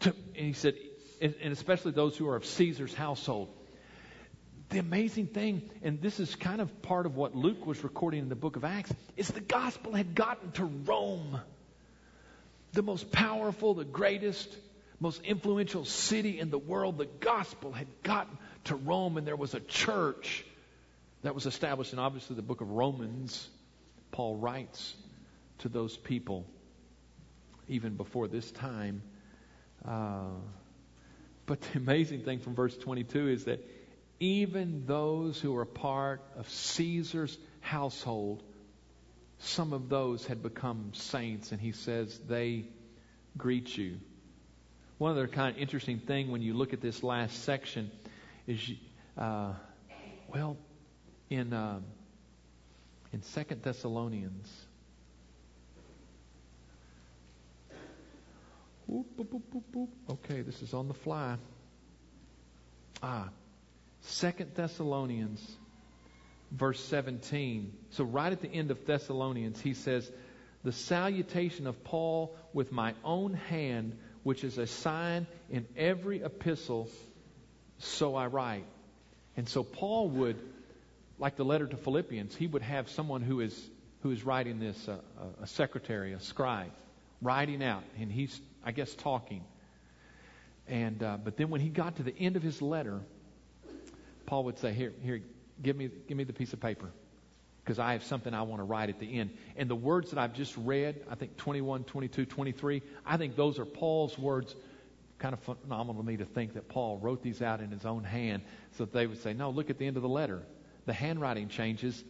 and 0.00 0.22
he 0.34 0.52
said, 0.52 0.74
and 1.20 1.52
especially 1.52 1.92
those 1.92 2.16
who 2.16 2.28
are 2.28 2.36
of 2.36 2.44
Caesar's 2.44 2.94
household. 2.94 3.48
The 4.70 4.78
amazing 4.78 5.26
thing, 5.26 5.68
and 5.82 6.00
this 6.00 6.18
is 6.18 6.34
kind 6.34 6.60
of 6.60 6.82
part 6.82 7.06
of 7.06 7.14
what 7.14 7.36
Luke 7.36 7.66
was 7.66 7.84
recording 7.84 8.20
in 8.20 8.28
the 8.28 8.34
book 8.34 8.56
of 8.56 8.64
Acts, 8.64 8.92
is 9.16 9.28
the 9.28 9.40
gospel 9.40 9.92
had 9.92 10.14
gotten 10.14 10.50
to 10.52 10.64
Rome. 10.64 11.40
The 12.72 12.82
most 12.82 13.12
powerful, 13.12 13.74
the 13.74 13.84
greatest, 13.84 14.56
most 14.98 15.22
influential 15.24 15.84
city 15.84 16.38
in 16.38 16.50
the 16.50 16.58
world. 16.58 16.98
The 16.98 17.08
gospel 17.20 17.72
had 17.72 17.88
gotten 18.02 18.38
to 18.64 18.76
Rome, 18.76 19.16
and 19.16 19.26
there 19.26 19.36
was 19.36 19.54
a 19.54 19.60
church 19.60 20.44
that 21.22 21.34
was 21.34 21.46
established. 21.46 21.92
And 21.92 22.00
obviously, 22.00 22.36
the 22.36 22.42
book 22.42 22.60
of 22.60 22.70
Romans, 22.70 23.48
Paul 24.10 24.36
writes 24.36 24.94
to 25.58 25.68
those 25.68 25.96
people 25.96 26.46
even 27.68 27.96
before 27.96 28.28
this 28.28 28.50
time. 28.50 29.02
Uh, 29.86 30.30
but 31.46 31.60
the 31.60 31.78
amazing 31.78 32.22
thing 32.22 32.38
from 32.38 32.54
verse 32.54 32.76
22 32.76 33.28
is 33.28 33.44
that 33.44 33.60
even 34.20 34.86
those 34.86 35.40
who 35.40 35.52
were 35.52 35.64
part 35.64 36.22
of 36.36 36.48
Caesar's 36.48 37.36
household, 37.60 38.42
some 39.42 39.72
of 39.72 39.88
those 39.88 40.24
had 40.26 40.42
become 40.42 40.90
saints, 40.94 41.52
and 41.52 41.60
he 41.60 41.72
says 41.72 42.18
they 42.28 42.64
greet 43.36 43.76
you. 43.76 43.98
One 44.98 45.12
other 45.12 45.26
kind 45.26 45.56
of 45.56 45.60
interesting 45.60 45.98
thing 45.98 46.30
when 46.30 46.42
you 46.42 46.54
look 46.54 46.72
at 46.72 46.80
this 46.80 47.02
last 47.02 47.42
section 47.42 47.90
is, 48.46 48.60
uh, 49.18 49.52
well, 50.32 50.56
in 51.28 51.52
uh, 51.52 51.80
in 53.12 53.22
Second 53.22 53.62
Thessalonians. 53.62 54.48
Okay, 60.10 60.42
this 60.42 60.62
is 60.62 60.74
on 60.74 60.86
the 60.88 60.94
fly. 60.94 61.36
Ah, 63.02 63.28
Second 64.02 64.54
Thessalonians, 64.54 65.56
verse 66.52 66.82
17. 66.84 67.72
So, 67.90 68.04
right 68.04 68.30
at 68.30 68.40
the 68.40 68.48
end 68.48 68.70
of 68.70 68.84
Thessalonians, 68.86 69.60
he 69.60 69.74
says, 69.74 70.10
The 70.62 70.72
salutation 70.72 71.66
of 71.66 71.82
Paul 71.82 72.36
with 72.52 72.70
my 72.70 72.94
own 73.02 73.34
hand, 73.34 73.96
which 74.22 74.44
is 74.44 74.58
a 74.58 74.66
sign 74.66 75.26
in 75.50 75.66
every 75.76 76.22
epistle, 76.22 76.88
so 77.78 78.14
I 78.14 78.26
write. 78.26 78.66
And 79.36 79.48
so, 79.48 79.62
Paul 79.64 80.08
would, 80.10 80.36
like 81.18 81.36
the 81.36 81.44
letter 81.44 81.66
to 81.66 81.76
Philippians, 81.76 82.36
he 82.36 82.46
would 82.46 82.62
have 82.62 82.90
someone 82.90 83.22
who 83.22 83.40
is, 83.40 83.70
who 84.02 84.10
is 84.10 84.22
writing 84.22 84.60
this, 84.60 84.88
uh, 84.88 84.98
a 85.42 85.46
secretary, 85.46 86.12
a 86.12 86.20
scribe, 86.20 86.72
writing 87.22 87.62
out, 87.64 87.84
and 87.98 88.12
he's, 88.12 88.38
I 88.64 88.72
guess, 88.72 88.94
talking. 88.94 89.42
And, 90.68 91.02
uh, 91.02 91.16
but 91.22 91.36
then 91.36 91.48
when 91.50 91.60
he 91.60 91.70
got 91.70 91.96
to 91.96 92.02
the 92.02 92.16
end 92.16 92.36
of 92.36 92.42
his 92.42 92.60
letter, 92.60 93.00
Paul 94.26 94.44
would 94.44 94.58
say, 94.58 94.72
Here, 94.72 94.92
here, 95.02 95.22
give 95.62 95.76
me, 95.76 95.90
give 96.08 96.16
me 96.16 96.24
the 96.24 96.32
piece 96.32 96.52
of 96.52 96.60
paper 96.60 96.90
because 97.64 97.78
I 97.78 97.92
have 97.92 98.02
something 98.02 98.34
I 98.34 98.42
want 98.42 98.60
to 98.60 98.64
write 98.64 98.88
at 98.88 98.98
the 98.98 99.20
end. 99.20 99.30
And 99.56 99.70
the 99.70 99.76
words 99.76 100.10
that 100.10 100.18
I've 100.18 100.34
just 100.34 100.56
read, 100.56 101.04
I 101.08 101.14
think 101.14 101.36
21, 101.36 101.84
22, 101.84 102.26
23, 102.26 102.82
I 103.06 103.16
think 103.16 103.36
those 103.36 103.58
are 103.58 103.64
Paul's 103.64 104.18
words. 104.18 104.54
Kind 105.18 105.34
of 105.34 105.40
phenomenal 105.40 106.02
to 106.02 106.06
me 106.06 106.16
to 106.16 106.24
think 106.24 106.54
that 106.54 106.68
Paul 106.68 106.98
wrote 106.98 107.22
these 107.22 107.40
out 107.42 107.60
in 107.60 107.70
his 107.70 107.84
own 107.84 108.02
hand 108.02 108.42
so 108.72 108.84
that 108.84 108.92
they 108.92 109.06
would 109.06 109.22
say, 109.22 109.32
No, 109.32 109.50
look 109.50 109.70
at 109.70 109.78
the 109.78 109.86
end 109.86 109.96
of 109.96 110.02
the 110.02 110.08
letter. 110.08 110.42
The 110.86 110.92
handwriting 110.92 111.48
changes. 111.48 112.02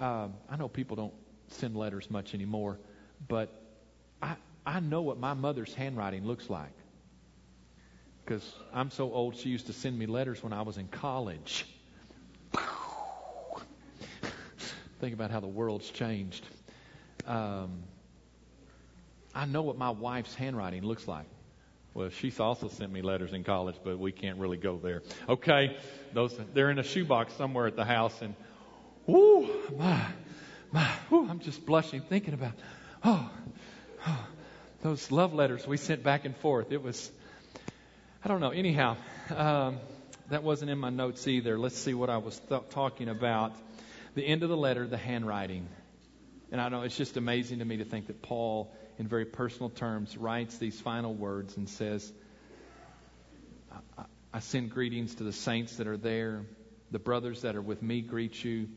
Um, 0.00 0.34
I 0.50 0.56
know 0.56 0.66
people 0.66 0.96
don't 0.96 1.14
send 1.48 1.76
letters 1.76 2.10
much 2.10 2.34
anymore, 2.34 2.78
but 3.28 3.50
I, 4.20 4.34
I 4.66 4.80
know 4.80 5.02
what 5.02 5.20
my 5.20 5.34
mother's 5.34 5.72
handwriting 5.74 6.24
looks 6.24 6.50
like 6.50 6.72
because 8.30 8.54
I'm 8.72 8.90
so 8.90 9.12
old, 9.12 9.34
she 9.34 9.48
used 9.48 9.66
to 9.66 9.72
send 9.72 9.98
me 9.98 10.06
letters 10.06 10.40
when 10.40 10.52
I 10.52 10.62
was 10.62 10.76
in 10.76 10.86
college. 10.86 11.66
Think 15.00 15.14
about 15.14 15.30
how 15.30 15.40
the 15.40 15.48
world's 15.48 15.88
changed. 15.90 16.44
Um, 17.26 17.82
I 19.34 19.46
know 19.46 19.62
what 19.62 19.78
my 19.78 19.90
wife's 19.90 20.34
handwriting 20.34 20.82
looks 20.82 21.08
like. 21.08 21.26
Well, 21.94 22.10
she's 22.10 22.38
also 22.38 22.68
sent 22.68 22.92
me 22.92 23.02
letters 23.02 23.32
in 23.32 23.42
college, 23.42 23.76
but 23.82 23.98
we 23.98 24.12
can't 24.12 24.38
really 24.38 24.56
go 24.56 24.76
there. 24.76 25.02
Okay, 25.28 25.76
those 26.12 26.38
they're 26.54 26.70
in 26.70 26.78
a 26.78 26.84
shoebox 26.84 27.32
somewhere 27.34 27.66
at 27.66 27.76
the 27.76 27.84
house, 27.84 28.22
and 28.22 28.34
whoo, 29.06 29.48
my, 29.76 30.06
my, 30.70 30.88
whoo, 31.10 31.28
I'm 31.28 31.40
just 31.40 31.66
blushing 31.66 32.00
thinking 32.02 32.34
about, 32.34 32.52
oh, 33.02 33.30
oh, 34.06 34.26
those 34.82 35.10
love 35.10 35.34
letters 35.34 35.66
we 35.66 35.76
sent 35.78 36.04
back 36.04 36.24
and 36.24 36.36
forth. 36.36 36.70
It 36.70 36.82
was 36.82 37.10
I 38.22 38.28
don't 38.28 38.40
know. 38.40 38.50
Anyhow, 38.50 38.98
um, 39.34 39.78
that 40.28 40.42
wasn't 40.42 40.70
in 40.70 40.78
my 40.78 40.90
notes 40.90 41.26
either. 41.26 41.58
Let's 41.58 41.78
see 41.78 41.94
what 41.94 42.10
I 42.10 42.18
was 42.18 42.38
th- 42.50 42.68
talking 42.68 43.08
about. 43.08 43.54
The 44.14 44.24
end 44.24 44.42
of 44.42 44.48
the 44.48 44.56
letter, 44.56 44.86
the 44.86 44.96
handwriting. 44.96 45.68
And 46.50 46.60
I 46.60 46.68
know 46.68 46.82
it's 46.82 46.96
just 46.96 47.16
amazing 47.16 47.60
to 47.60 47.64
me 47.64 47.76
to 47.76 47.84
think 47.84 48.08
that 48.08 48.22
Paul, 48.22 48.74
in 48.98 49.06
very 49.06 49.24
personal 49.24 49.70
terms, 49.70 50.16
writes 50.16 50.58
these 50.58 50.80
final 50.80 51.14
words 51.14 51.56
and 51.56 51.68
says, 51.68 52.12
I, 53.96 54.04
I 54.34 54.40
send 54.40 54.70
greetings 54.70 55.14
to 55.16 55.24
the 55.24 55.32
saints 55.32 55.76
that 55.76 55.86
are 55.86 55.96
there. 55.96 56.42
The 56.90 56.98
brothers 56.98 57.42
that 57.42 57.54
are 57.54 57.62
with 57.62 57.82
me 57.82 58.00
greet 58.00 58.42
you. 58.42 58.68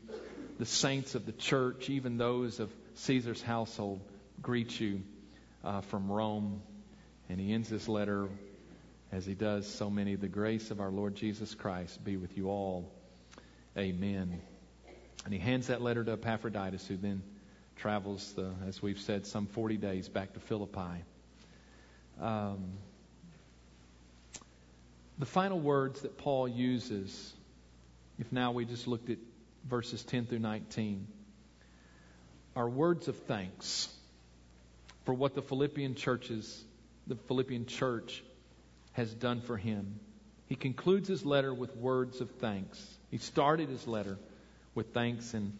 The 0.58 0.66
saints 0.66 1.16
of 1.16 1.26
the 1.26 1.32
church, 1.32 1.90
even 1.90 2.16
those 2.16 2.60
of 2.60 2.72
Caesar's 2.94 3.42
household, 3.42 4.00
greet 4.40 4.78
you 4.78 5.02
uh, 5.64 5.80
from 5.80 6.10
Rome. 6.10 6.62
And 7.28 7.40
he 7.40 7.52
ends 7.52 7.68
this 7.68 7.88
letter 7.88 8.28
as 9.10 9.26
he 9.26 9.34
does 9.34 9.66
so 9.66 9.90
many. 9.90 10.14
The 10.14 10.28
grace 10.28 10.70
of 10.70 10.80
our 10.80 10.90
Lord 10.90 11.16
Jesus 11.16 11.56
Christ 11.56 12.04
be 12.04 12.16
with 12.16 12.36
you 12.36 12.48
all. 12.48 12.88
Amen. 13.76 14.40
And 15.24 15.32
he 15.32 15.40
hands 15.40 15.68
that 15.68 15.80
letter 15.80 16.04
to 16.04 16.12
Epaphroditus, 16.12 16.86
who 16.86 16.96
then 16.96 17.22
travels, 17.76 18.32
the, 18.34 18.52
as 18.66 18.82
we've 18.82 19.00
said, 19.00 19.26
some 19.26 19.46
40 19.46 19.76
days 19.78 20.08
back 20.08 20.34
to 20.34 20.40
Philippi. 20.40 21.02
Um, 22.20 22.64
the 25.18 25.26
final 25.26 25.58
words 25.58 26.02
that 26.02 26.18
Paul 26.18 26.48
uses, 26.48 27.32
if 28.18 28.30
now 28.32 28.52
we 28.52 28.64
just 28.64 28.86
looked 28.86 29.10
at 29.10 29.18
verses 29.68 30.02
10 30.04 30.26
through 30.26 30.40
19, 30.40 31.06
are 32.56 32.68
words 32.68 33.08
of 33.08 33.16
thanks 33.16 33.88
for 35.04 35.14
what 35.14 35.34
the 35.34 35.42
Philippian 35.42 35.94
churches, 35.94 36.62
the 37.06 37.16
Philippian 37.16 37.66
church 37.66 38.22
has 38.92 39.12
done 39.12 39.40
for 39.40 39.56
him. 39.56 39.98
He 40.46 40.54
concludes 40.54 41.08
his 41.08 41.24
letter 41.24 41.52
with 41.52 41.74
words 41.76 42.20
of 42.20 42.30
thanks. 42.32 42.78
He 43.10 43.18
started 43.18 43.68
his 43.68 43.86
letter 43.88 44.18
with 44.74 44.92
thanks 44.92 45.34
in 45.34 45.52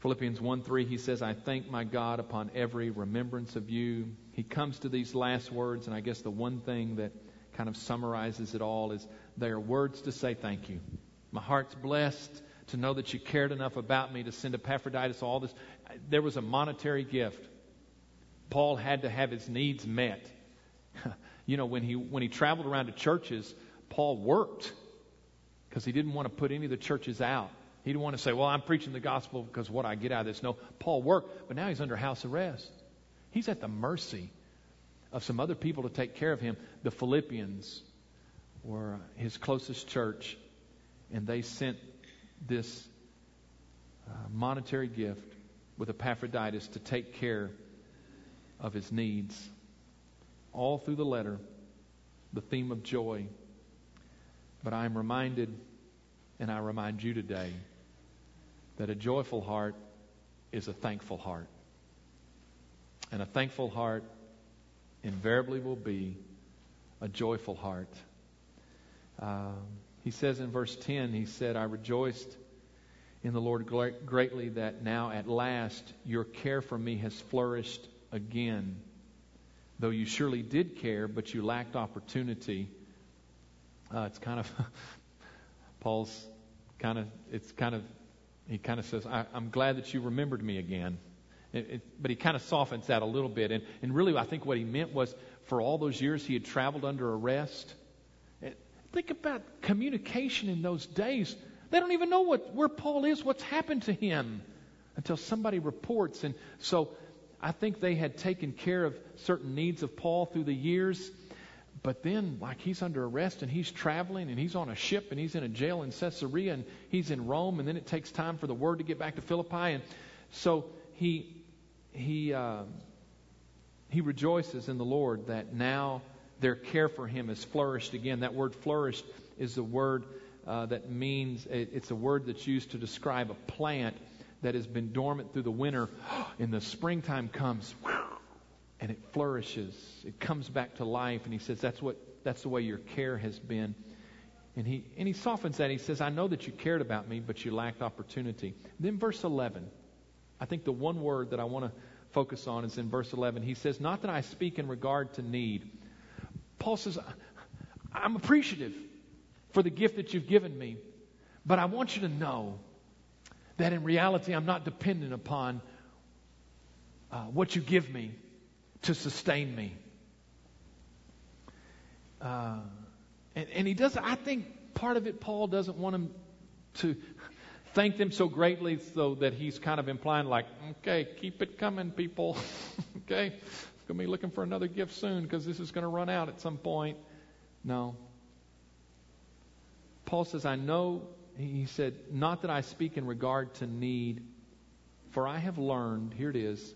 Philippians 0.00 0.40
1 0.40 0.62
3. 0.62 0.84
He 0.84 0.98
says, 0.98 1.22
I 1.22 1.34
thank 1.34 1.70
my 1.70 1.84
God 1.84 2.18
upon 2.18 2.50
every 2.54 2.90
remembrance 2.90 3.56
of 3.56 3.70
you. 3.70 4.08
He 4.32 4.42
comes 4.42 4.80
to 4.80 4.88
these 4.88 5.14
last 5.14 5.52
words, 5.52 5.86
and 5.86 5.94
I 5.94 6.00
guess 6.00 6.22
the 6.22 6.30
one 6.30 6.60
thing 6.60 6.96
that 6.96 7.12
kind 7.54 7.68
of 7.68 7.76
summarizes 7.76 8.54
it 8.54 8.62
all 8.62 8.92
is 8.92 9.06
they 9.36 9.48
are 9.48 9.60
words 9.60 10.02
to 10.02 10.12
say 10.12 10.34
thank 10.34 10.68
you. 10.68 10.80
My 11.30 11.40
heart's 11.40 11.74
blessed 11.74 12.42
to 12.68 12.76
know 12.76 12.94
that 12.94 13.12
you 13.12 13.20
cared 13.20 13.52
enough 13.52 13.76
about 13.76 14.12
me 14.12 14.22
to 14.24 14.32
send 14.32 14.54
Epaphroditus 14.54 15.22
all 15.22 15.40
this. 15.40 15.54
There 16.08 16.22
was 16.22 16.36
a 16.36 16.42
monetary 16.42 17.04
gift. 17.04 17.48
Paul 18.50 18.76
had 18.76 19.02
to 19.02 19.10
have 19.10 19.30
his 19.30 19.48
needs 19.48 19.86
met. 19.86 20.26
you 21.46 21.56
know, 21.56 21.66
when 21.66 21.82
he, 21.82 21.96
when 21.96 22.22
he 22.22 22.28
traveled 22.28 22.66
around 22.66 22.86
to 22.86 22.92
churches, 22.92 23.54
Paul 23.88 24.16
worked 24.16 24.72
because 25.68 25.84
he 25.84 25.92
didn't 25.92 26.12
want 26.12 26.26
to 26.26 26.34
put 26.34 26.50
any 26.50 26.66
of 26.66 26.70
the 26.70 26.76
churches 26.76 27.20
out. 27.20 27.50
He 27.84 27.90
didn't 27.90 28.02
want 28.02 28.16
to 28.16 28.22
say, 28.22 28.32
well, 28.32 28.46
I'm 28.46 28.62
preaching 28.62 28.92
the 28.92 29.00
gospel 29.00 29.42
because 29.42 29.68
what 29.68 29.84
I 29.84 29.94
get 29.96 30.12
out 30.12 30.20
of 30.20 30.26
this. 30.26 30.42
No, 30.42 30.56
Paul 30.78 31.02
worked, 31.02 31.48
but 31.48 31.56
now 31.56 31.68
he's 31.68 31.80
under 31.80 31.96
house 31.96 32.24
arrest. 32.24 32.70
He's 33.32 33.48
at 33.48 33.60
the 33.60 33.68
mercy 33.68 34.30
of 35.12 35.24
some 35.24 35.40
other 35.40 35.54
people 35.54 35.82
to 35.84 35.88
take 35.88 36.14
care 36.14 36.32
of 36.32 36.40
him. 36.40 36.56
The 36.84 36.90
Philippians 36.90 37.82
were 38.62 38.98
his 39.16 39.36
closest 39.36 39.88
church, 39.88 40.36
and 41.12 41.26
they 41.26 41.42
sent 41.42 41.76
this 42.46 42.86
uh, 44.08 44.12
monetary 44.32 44.88
gift 44.88 45.34
with 45.76 45.90
Epaphroditus 45.90 46.68
to 46.68 46.78
take 46.78 47.14
care 47.14 47.50
of 48.60 48.72
his 48.72 48.92
needs 48.92 49.48
all 50.52 50.78
through 50.78 50.96
the 50.96 51.04
letter 51.04 51.38
the 52.32 52.40
theme 52.40 52.72
of 52.72 52.82
joy. 52.82 53.26
But 54.62 54.72
I 54.72 54.84
am 54.84 54.96
reminded, 54.96 55.52
and 56.38 56.50
I 56.50 56.58
remind 56.58 57.02
you 57.02 57.14
today, 57.14 57.52
that 58.76 58.90
a 58.90 58.94
joyful 58.94 59.40
heart 59.40 59.74
is 60.50 60.68
a 60.68 60.72
thankful 60.72 61.18
heart. 61.18 61.48
And 63.10 63.20
a 63.20 63.26
thankful 63.26 63.68
heart 63.68 64.04
invariably 65.02 65.60
will 65.60 65.76
be 65.76 66.16
a 67.00 67.08
joyful 67.08 67.54
heart. 67.54 67.92
Um, 69.18 69.58
he 70.04 70.10
says 70.10 70.40
in 70.40 70.50
verse 70.50 70.74
10, 70.74 71.12
he 71.12 71.26
said, 71.26 71.56
I 71.56 71.64
rejoiced 71.64 72.36
in 73.22 73.32
the 73.32 73.40
Lord 73.40 73.66
greatly 74.04 74.48
that 74.50 74.82
now 74.82 75.10
at 75.10 75.28
last 75.28 75.84
your 76.04 76.24
care 76.24 76.60
for 76.60 76.76
me 76.76 76.96
has 76.98 77.14
flourished 77.30 77.86
again. 78.10 78.76
Though 79.78 79.90
you 79.90 80.06
surely 80.06 80.42
did 80.42 80.76
care, 80.76 81.06
but 81.06 81.32
you 81.32 81.44
lacked 81.44 81.76
opportunity. 81.76 82.68
Uh, 83.94 84.02
it's 84.02 84.18
kind 84.18 84.40
of, 84.40 84.50
Paul's 85.80 86.26
kind 86.78 86.98
of, 86.98 87.06
it's 87.30 87.50
kind 87.52 87.74
of, 87.74 87.82
he 88.48 88.58
kind 88.58 88.78
of 88.78 88.86
says, 88.86 89.06
I, 89.06 89.24
am 89.34 89.50
glad 89.50 89.76
that 89.76 89.92
you 89.94 90.00
remembered 90.00 90.42
me 90.42 90.58
again. 90.58 90.98
It, 91.52 91.70
it, 91.70 92.02
but 92.02 92.10
he 92.10 92.16
kind 92.16 92.36
of 92.36 92.42
softens 92.42 92.86
that 92.86 93.02
a 93.02 93.06
little 93.06 93.28
bit. 93.28 93.50
And, 93.50 93.62
and 93.82 93.94
really, 93.94 94.16
I 94.16 94.24
think 94.24 94.46
what 94.46 94.56
he 94.56 94.64
meant 94.64 94.92
was 94.92 95.14
for 95.44 95.60
all 95.60 95.78
those 95.78 96.00
years 96.00 96.24
he 96.24 96.34
had 96.34 96.44
traveled 96.44 96.84
under 96.84 97.12
arrest. 97.12 97.74
Eh, 98.42 98.50
think 98.92 99.10
about 99.10 99.42
communication 99.62 100.48
in 100.48 100.62
those 100.62 100.86
days. 100.86 101.36
They 101.70 101.80
don't 101.80 101.92
even 101.92 102.10
know 102.10 102.22
what, 102.22 102.54
where 102.54 102.68
Paul 102.68 103.04
is, 103.04 103.24
what's 103.24 103.42
happened 103.42 103.82
to 103.84 103.92
him 103.92 104.42
until 104.96 105.16
somebody 105.16 105.58
reports. 105.58 106.24
And 106.24 106.34
so 106.58 106.90
I 107.40 107.52
think 107.52 107.80
they 107.80 107.94
had 107.94 108.18
taken 108.18 108.52
care 108.52 108.84
of 108.84 108.94
certain 109.16 109.54
needs 109.54 109.82
of 109.82 109.96
Paul 109.96 110.26
through 110.26 110.44
the 110.44 110.54
years. 110.54 111.10
But 111.82 112.02
then, 112.04 112.38
like, 112.40 112.60
he's 112.60 112.80
under 112.80 113.04
arrest 113.04 113.42
and 113.42 113.50
he's 113.50 113.70
traveling 113.70 114.30
and 114.30 114.38
he's 114.38 114.54
on 114.54 114.68
a 114.68 114.74
ship 114.76 115.08
and 115.10 115.18
he's 115.18 115.34
in 115.34 115.42
a 115.42 115.48
jail 115.48 115.82
in 115.82 115.90
Caesarea 115.90 116.54
and 116.54 116.64
he's 116.90 117.10
in 117.10 117.26
Rome 117.26 117.58
and 117.58 117.66
then 117.66 117.76
it 117.76 117.86
takes 117.86 118.12
time 118.12 118.38
for 118.38 118.46
the 118.46 118.54
word 118.54 118.78
to 118.78 118.84
get 118.84 118.98
back 118.98 119.16
to 119.16 119.22
Philippi. 119.22 119.74
And 119.74 119.82
so 120.30 120.66
he, 120.94 121.42
he, 121.90 122.32
uh, 122.32 122.62
he 123.88 124.00
rejoices 124.00 124.68
in 124.68 124.78
the 124.78 124.84
Lord 124.84 125.26
that 125.26 125.52
now 125.52 126.02
their 126.40 126.54
care 126.54 126.88
for 126.88 127.08
him 127.08 127.28
has 127.28 127.42
flourished 127.42 127.94
again. 127.94 128.20
That 128.20 128.34
word 128.34 128.54
flourished 128.54 129.04
is 129.38 129.56
the 129.56 129.64
word 129.64 130.04
uh, 130.46 130.66
that 130.66 130.90
means 130.90 131.46
it's 131.50 131.90
a 131.90 131.94
word 131.94 132.26
that's 132.26 132.46
used 132.46 132.72
to 132.72 132.78
describe 132.78 133.30
a 133.30 133.52
plant 133.52 133.96
that 134.42 134.56
has 134.56 134.66
been 134.66 134.92
dormant 134.92 135.32
through 135.32 135.42
the 135.42 135.52
winter, 135.52 135.88
and 136.38 136.52
the 136.52 136.60
springtime 136.60 137.28
comes, 137.28 137.74
and 138.82 138.90
it 138.90 138.98
flourishes. 139.12 139.74
It 140.04 140.18
comes 140.18 140.48
back 140.48 140.74
to 140.74 140.84
life, 140.84 141.22
and 141.24 141.32
he 141.32 141.38
says 141.38 141.60
that's 141.60 141.80
what 141.80 141.96
that's 142.24 142.42
the 142.42 142.48
way 142.48 142.60
your 142.60 142.78
care 142.78 143.16
has 143.16 143.38
been. 143.38 143.74
And 144.56 144.66
he 144.66 144.84
and 144.98 145.06
he 145.06 145.14
softens 145.14 145.56
that. 145.56 145.70
He 145.70 145.78
says, 145.78 146.00
"I 146.00 146.10
know 146.10 146.28
that 146.28 146.46
you 146.46 146.52
cared 146.52 146.82
about 146.82 147.08
me, 147.08 147.20
but 147.20 147.44
you 147.44 147.52
lacked 147.52 147.80
opportunity." 147.80 148.54
Then 148.80 148.98
verse 148.98 149.24
11, 149.24 149.70
I 150.40 150.44
think 150.44 150.64
the 150.64 150.72
one 150.72 151.00
word 151.00 151.30
that 151.30 151.40
I 151.40 151.44
want 151.44 151.64
to 151.64 151.72
focus 152.10 152.46
on 152.46 152.64
is 152.64 152.76
in 152.76 152.90
verse 152.90 153.14
11. 153.14 153.42
He 153.42 153.54
says, 153.54 153.80
"Not 153.80 154.02
that 154.02 154.10
I 154.10 154.20
speak 154.20 154.58
in 154.58 154.66
regard 154.66 155.14
to 155.14 155.22
need." 155.22 155.70
Paul 156.58 156.76
says, 156.76 156.98
"I'm 157.94 158.16
appreciative." 158.16 158.74
for 159.52 159.62
the 159.62 159.70
gift 159.70 159.96
that 159.96 160.12
you've 160.14 160.26
given 160.26 160.56
me. 160.56 160.78
But 161.44 161.58
I 161.58 161.66
want 161.66 161.94
you 161.94 162.02
to 162.02 162.08
know 162.08 162.58
that 163.58 163.72
in 163.72 163.84
reality, 163.84 164.32
I'm 164.32 164.46
not 164.46 164.64
dependent 164.64 165.12
upon 165.12 165.60
uh, 167.10 167.24
what 167.24 167.54
you 167.54 167.60
give 167.60 167.90
me 167.90 168.14
to 168.82 168.94
sustain 168.94 169.54
me. 169.54 169.74
Uh, 172.20 172.58
and, 173.34 173.48
and 173.50 173.66
he 173.66 173.74
does, 173.74 173.96
I 173.96 174.14
think 174.14 174.46
part 174.74 174.96
of 174.96 175.06
it, 175.06 175.20
Paul 175.20 175.46
doesn't 175.46 175.76
want 175.76 175.94
him 175.94 176.10
to 176.74 176.96
thank 177.74 177.96
them 177.96 178.12
so 178.12 178.28
greatly 178.28 178.78
so 178.94 179.14
that 179.16 179.34
he's 179.34 179.58
kind 179.58 179.80
of 179.80 179.88
implying, 179.88 180.26
like, 180.26 180.46
okay, 180.78 181.06
keep 181.20 181.42
it 181.42 181.58
coming, 181.58 181.90
people. 181.90 182.36
okay? 182.98 183.30
Going 183.88 183.98
to 183.98 184.04
be 184.04 184.06
looking 184.06 184.30
for 184.30 184.42
another 184.42 184.68
gift 184.68 184.92
soon 184.92 185.22
because 185.22 185.44
this 185.44 185.58
is 185.58 185.70
going 185.70 185.82
to 185.82 185.88
run 185.88 186.08
out 186.08 186.28
at 186.28 186.40
some 186.40 186.56
point. 186.56 186.98
No. 187.64 187.96
Paul 190.04 190.24
says, 190.24 190.44
I 190.44 190.56
know, 190.56 191.02
he 191.38 191.66
said, 191.66 191.94
not 192.10 192.42
that 192.42 192.50
I 192.50 192.60
speak 192.60 192.96
in 192.96 193.06
regard 193.06 193.54
to 193.54 193.66
need, 193.66 194.22
for 195.10 195.26
I 195.26 195.38
have 195.38 195.58
learned, 195.58 196.14
here 196.14 196.30
it 196.30 196.36
is, 196.36 196.74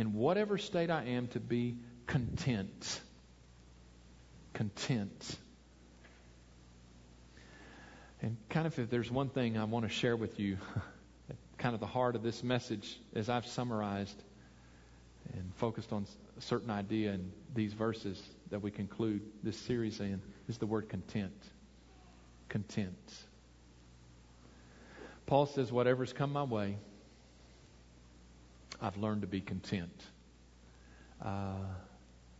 in 0.00 0.14
whatever 0.14 0.56
state 0.56 0.90
I 0.90 1.04
am 1.04 1.28
to 1.28 1.40
be 1.40 1.76
content. 2.06 3.00
Content. 4.54 5.36
And 8.22 8.38
kind 8.48 8.66
of 8.66 8.78
if 8.78 8.88
there's 8.88 9.10
one 9.10 9.28
thing 9.28 9.58
I 9.58 9.64
want 9.64 9.86
to 9.86 9.92
share 9.92 10.16
with 10.16 10.40
you, 10.40 10.56
kind 11.58 11.74
of 11.74 11.80
the 11.80 11.86
heart 11.86 12.16
of 12.16 12.22
this 12.22 12.42
message 12.42 12.98
as 13.14 13.28
I've 13.28 13.46
summarized 13.46 14.16
and 15.34 15.52
focused 15.56 15.92
on 15.92 16.06
a 16.38 16.40
certain 16.40 16.70
idea 16.70 17.12
in 17.12 17.30
these 17.54 17.74
verses 17.74 18.20
that 18.50 18.62
we 18.62 18.70
conclude 18.70 19.20
this 19.42 19.58
series 19.58 20.00
in, 20.00 20.22
is 20.48 20.56
the 20.56 20.66
word 20.66 20.88
content 20.88 21.34
content. 22.48 23.14
Paul 25.26 25.46
says, 25.46 25.70
Whatever's 25.70 26.12
come 26.12 26.32
my 26.32 26.42
way, 26.42 26.78
I've 28.80 28.96
learned 28.96 29.22
to 29.22 29.26
be 29.26 29.40
content. 29.40 30.02
Uh, 31.22 31.52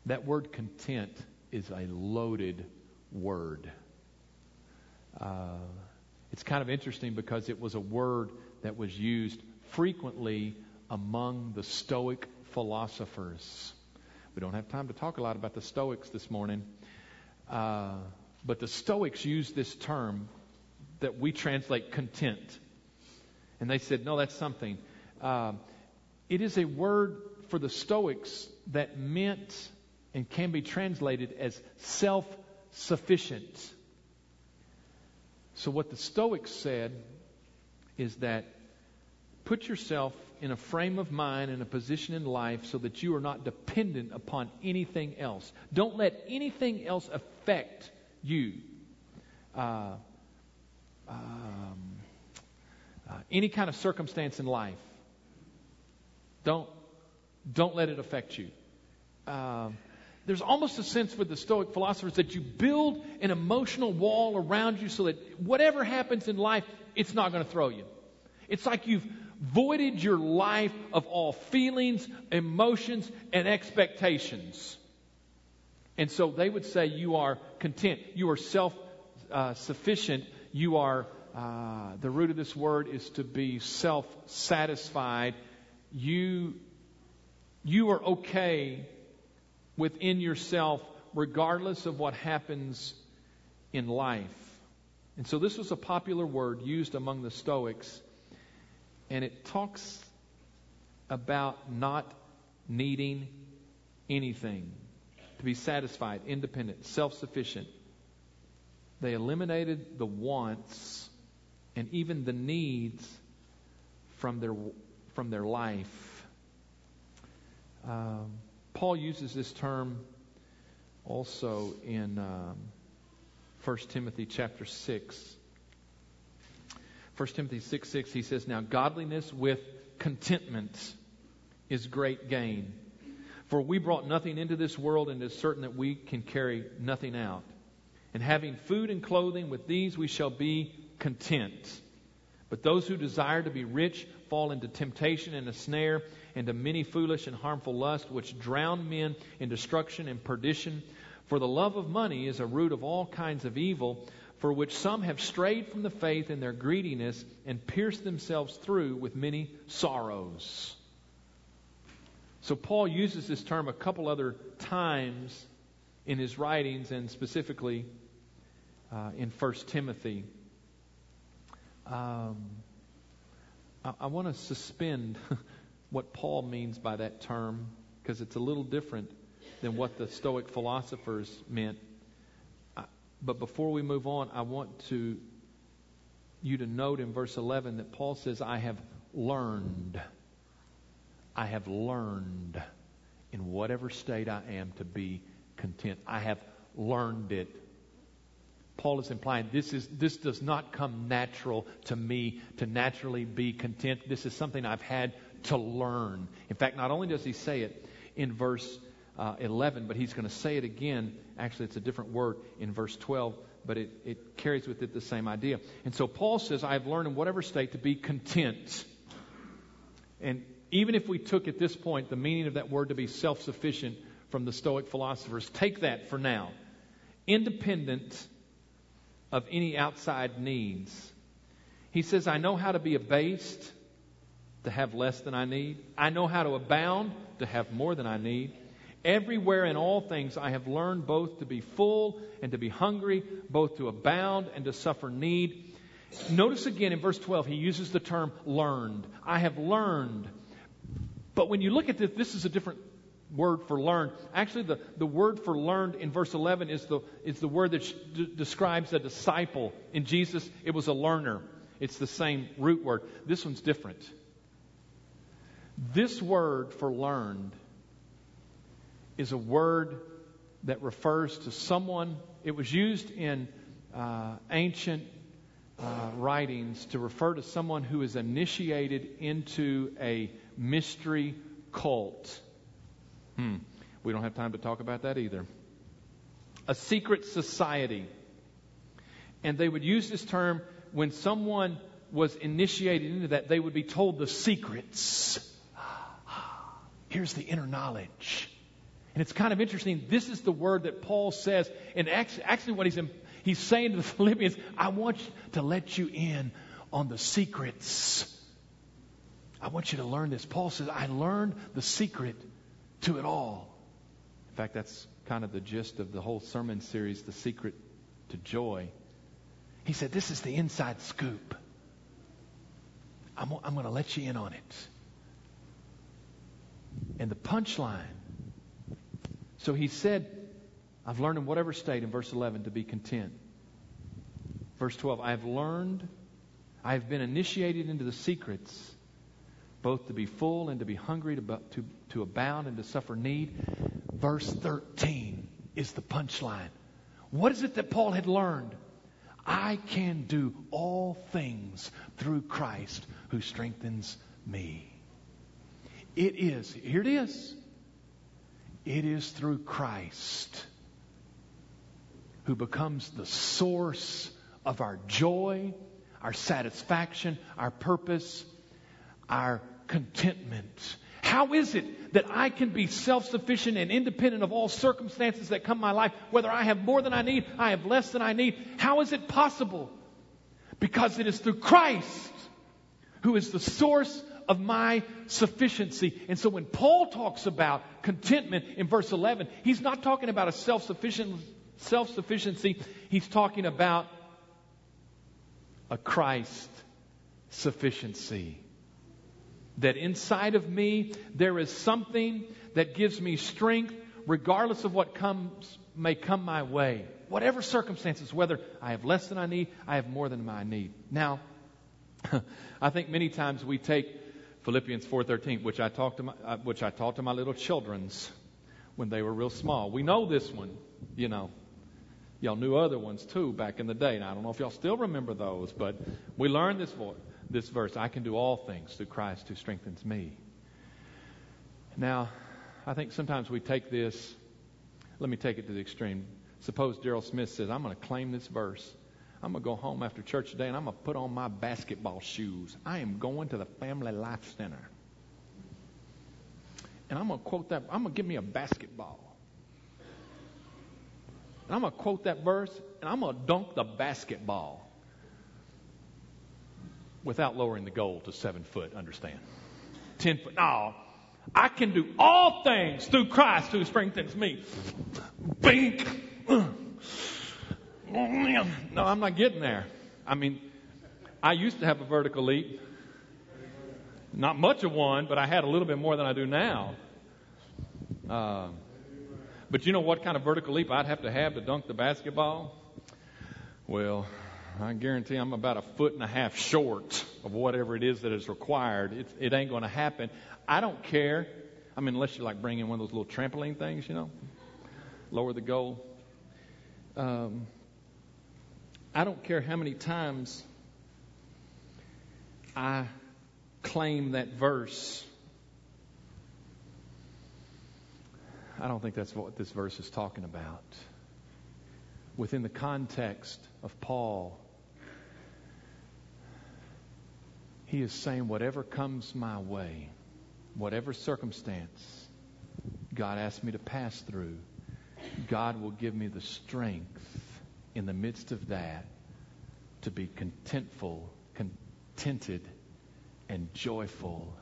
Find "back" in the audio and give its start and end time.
423.52-423.80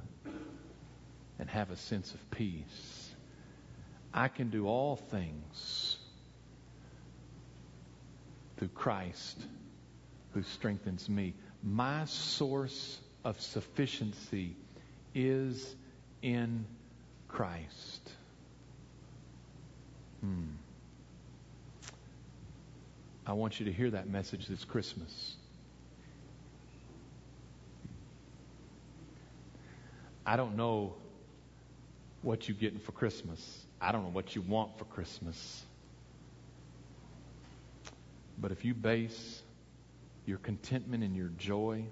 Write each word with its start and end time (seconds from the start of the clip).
and 1.38 1.48
have 1.48 1.70
a 1.70 1.76
sense 1.76 2.12
of 2.12 2.30
peace. 2.32 3.14
I 4.12 4.26
can 4.26 4.50
do 4.50 4.66
all 4.66 4.96
things 4.96 5.97
through 8.58 8.68
Christ 8.68 9.38
who 10.32 10.42
strengthens 10.42 11.08
me. 11.08 11.34
My 11.62 12.04
source 12.04 12.98
of 13.24 13.40
sufficiency 13.40 14.56
is 15.14 15.74
in 16.22 16.66
Christ. 17.28 18.10
Hmm. 20.20 20.44
I 23.26 23.32
want 23.32 23.60
you 23.60 23.66
to 23.66 23.72
hear 23.72 23.90
that 23.90 24.08
message 24.08 24.46
this 24.46 24.64
Christmas. 24.64 25.36
I 30.24 30.36
don't 30.36 30.56
know 30.56 30.94
what 32.22 32.48
you're 32.48 32.56
getting 32.56 32.80
for 32.80 32.92
Christmas. 32.92 33.64
I 33.80 33.92
don't 33.92 34.02
know 34.02 34.10
what 34.10 34.34
you 34.34 34.42
want 34.42 34.78
for 34.78 34.84
Christmas. 34.84 35.62
But 38.40 38.52
if 38.52 38.64
you 38.64 38.74
base 38.74 39.42
your 40.26 40.38
contentment 40.38 41.02
and 41.02 41.16
your 41.16 41.28
joy 41.38 41.84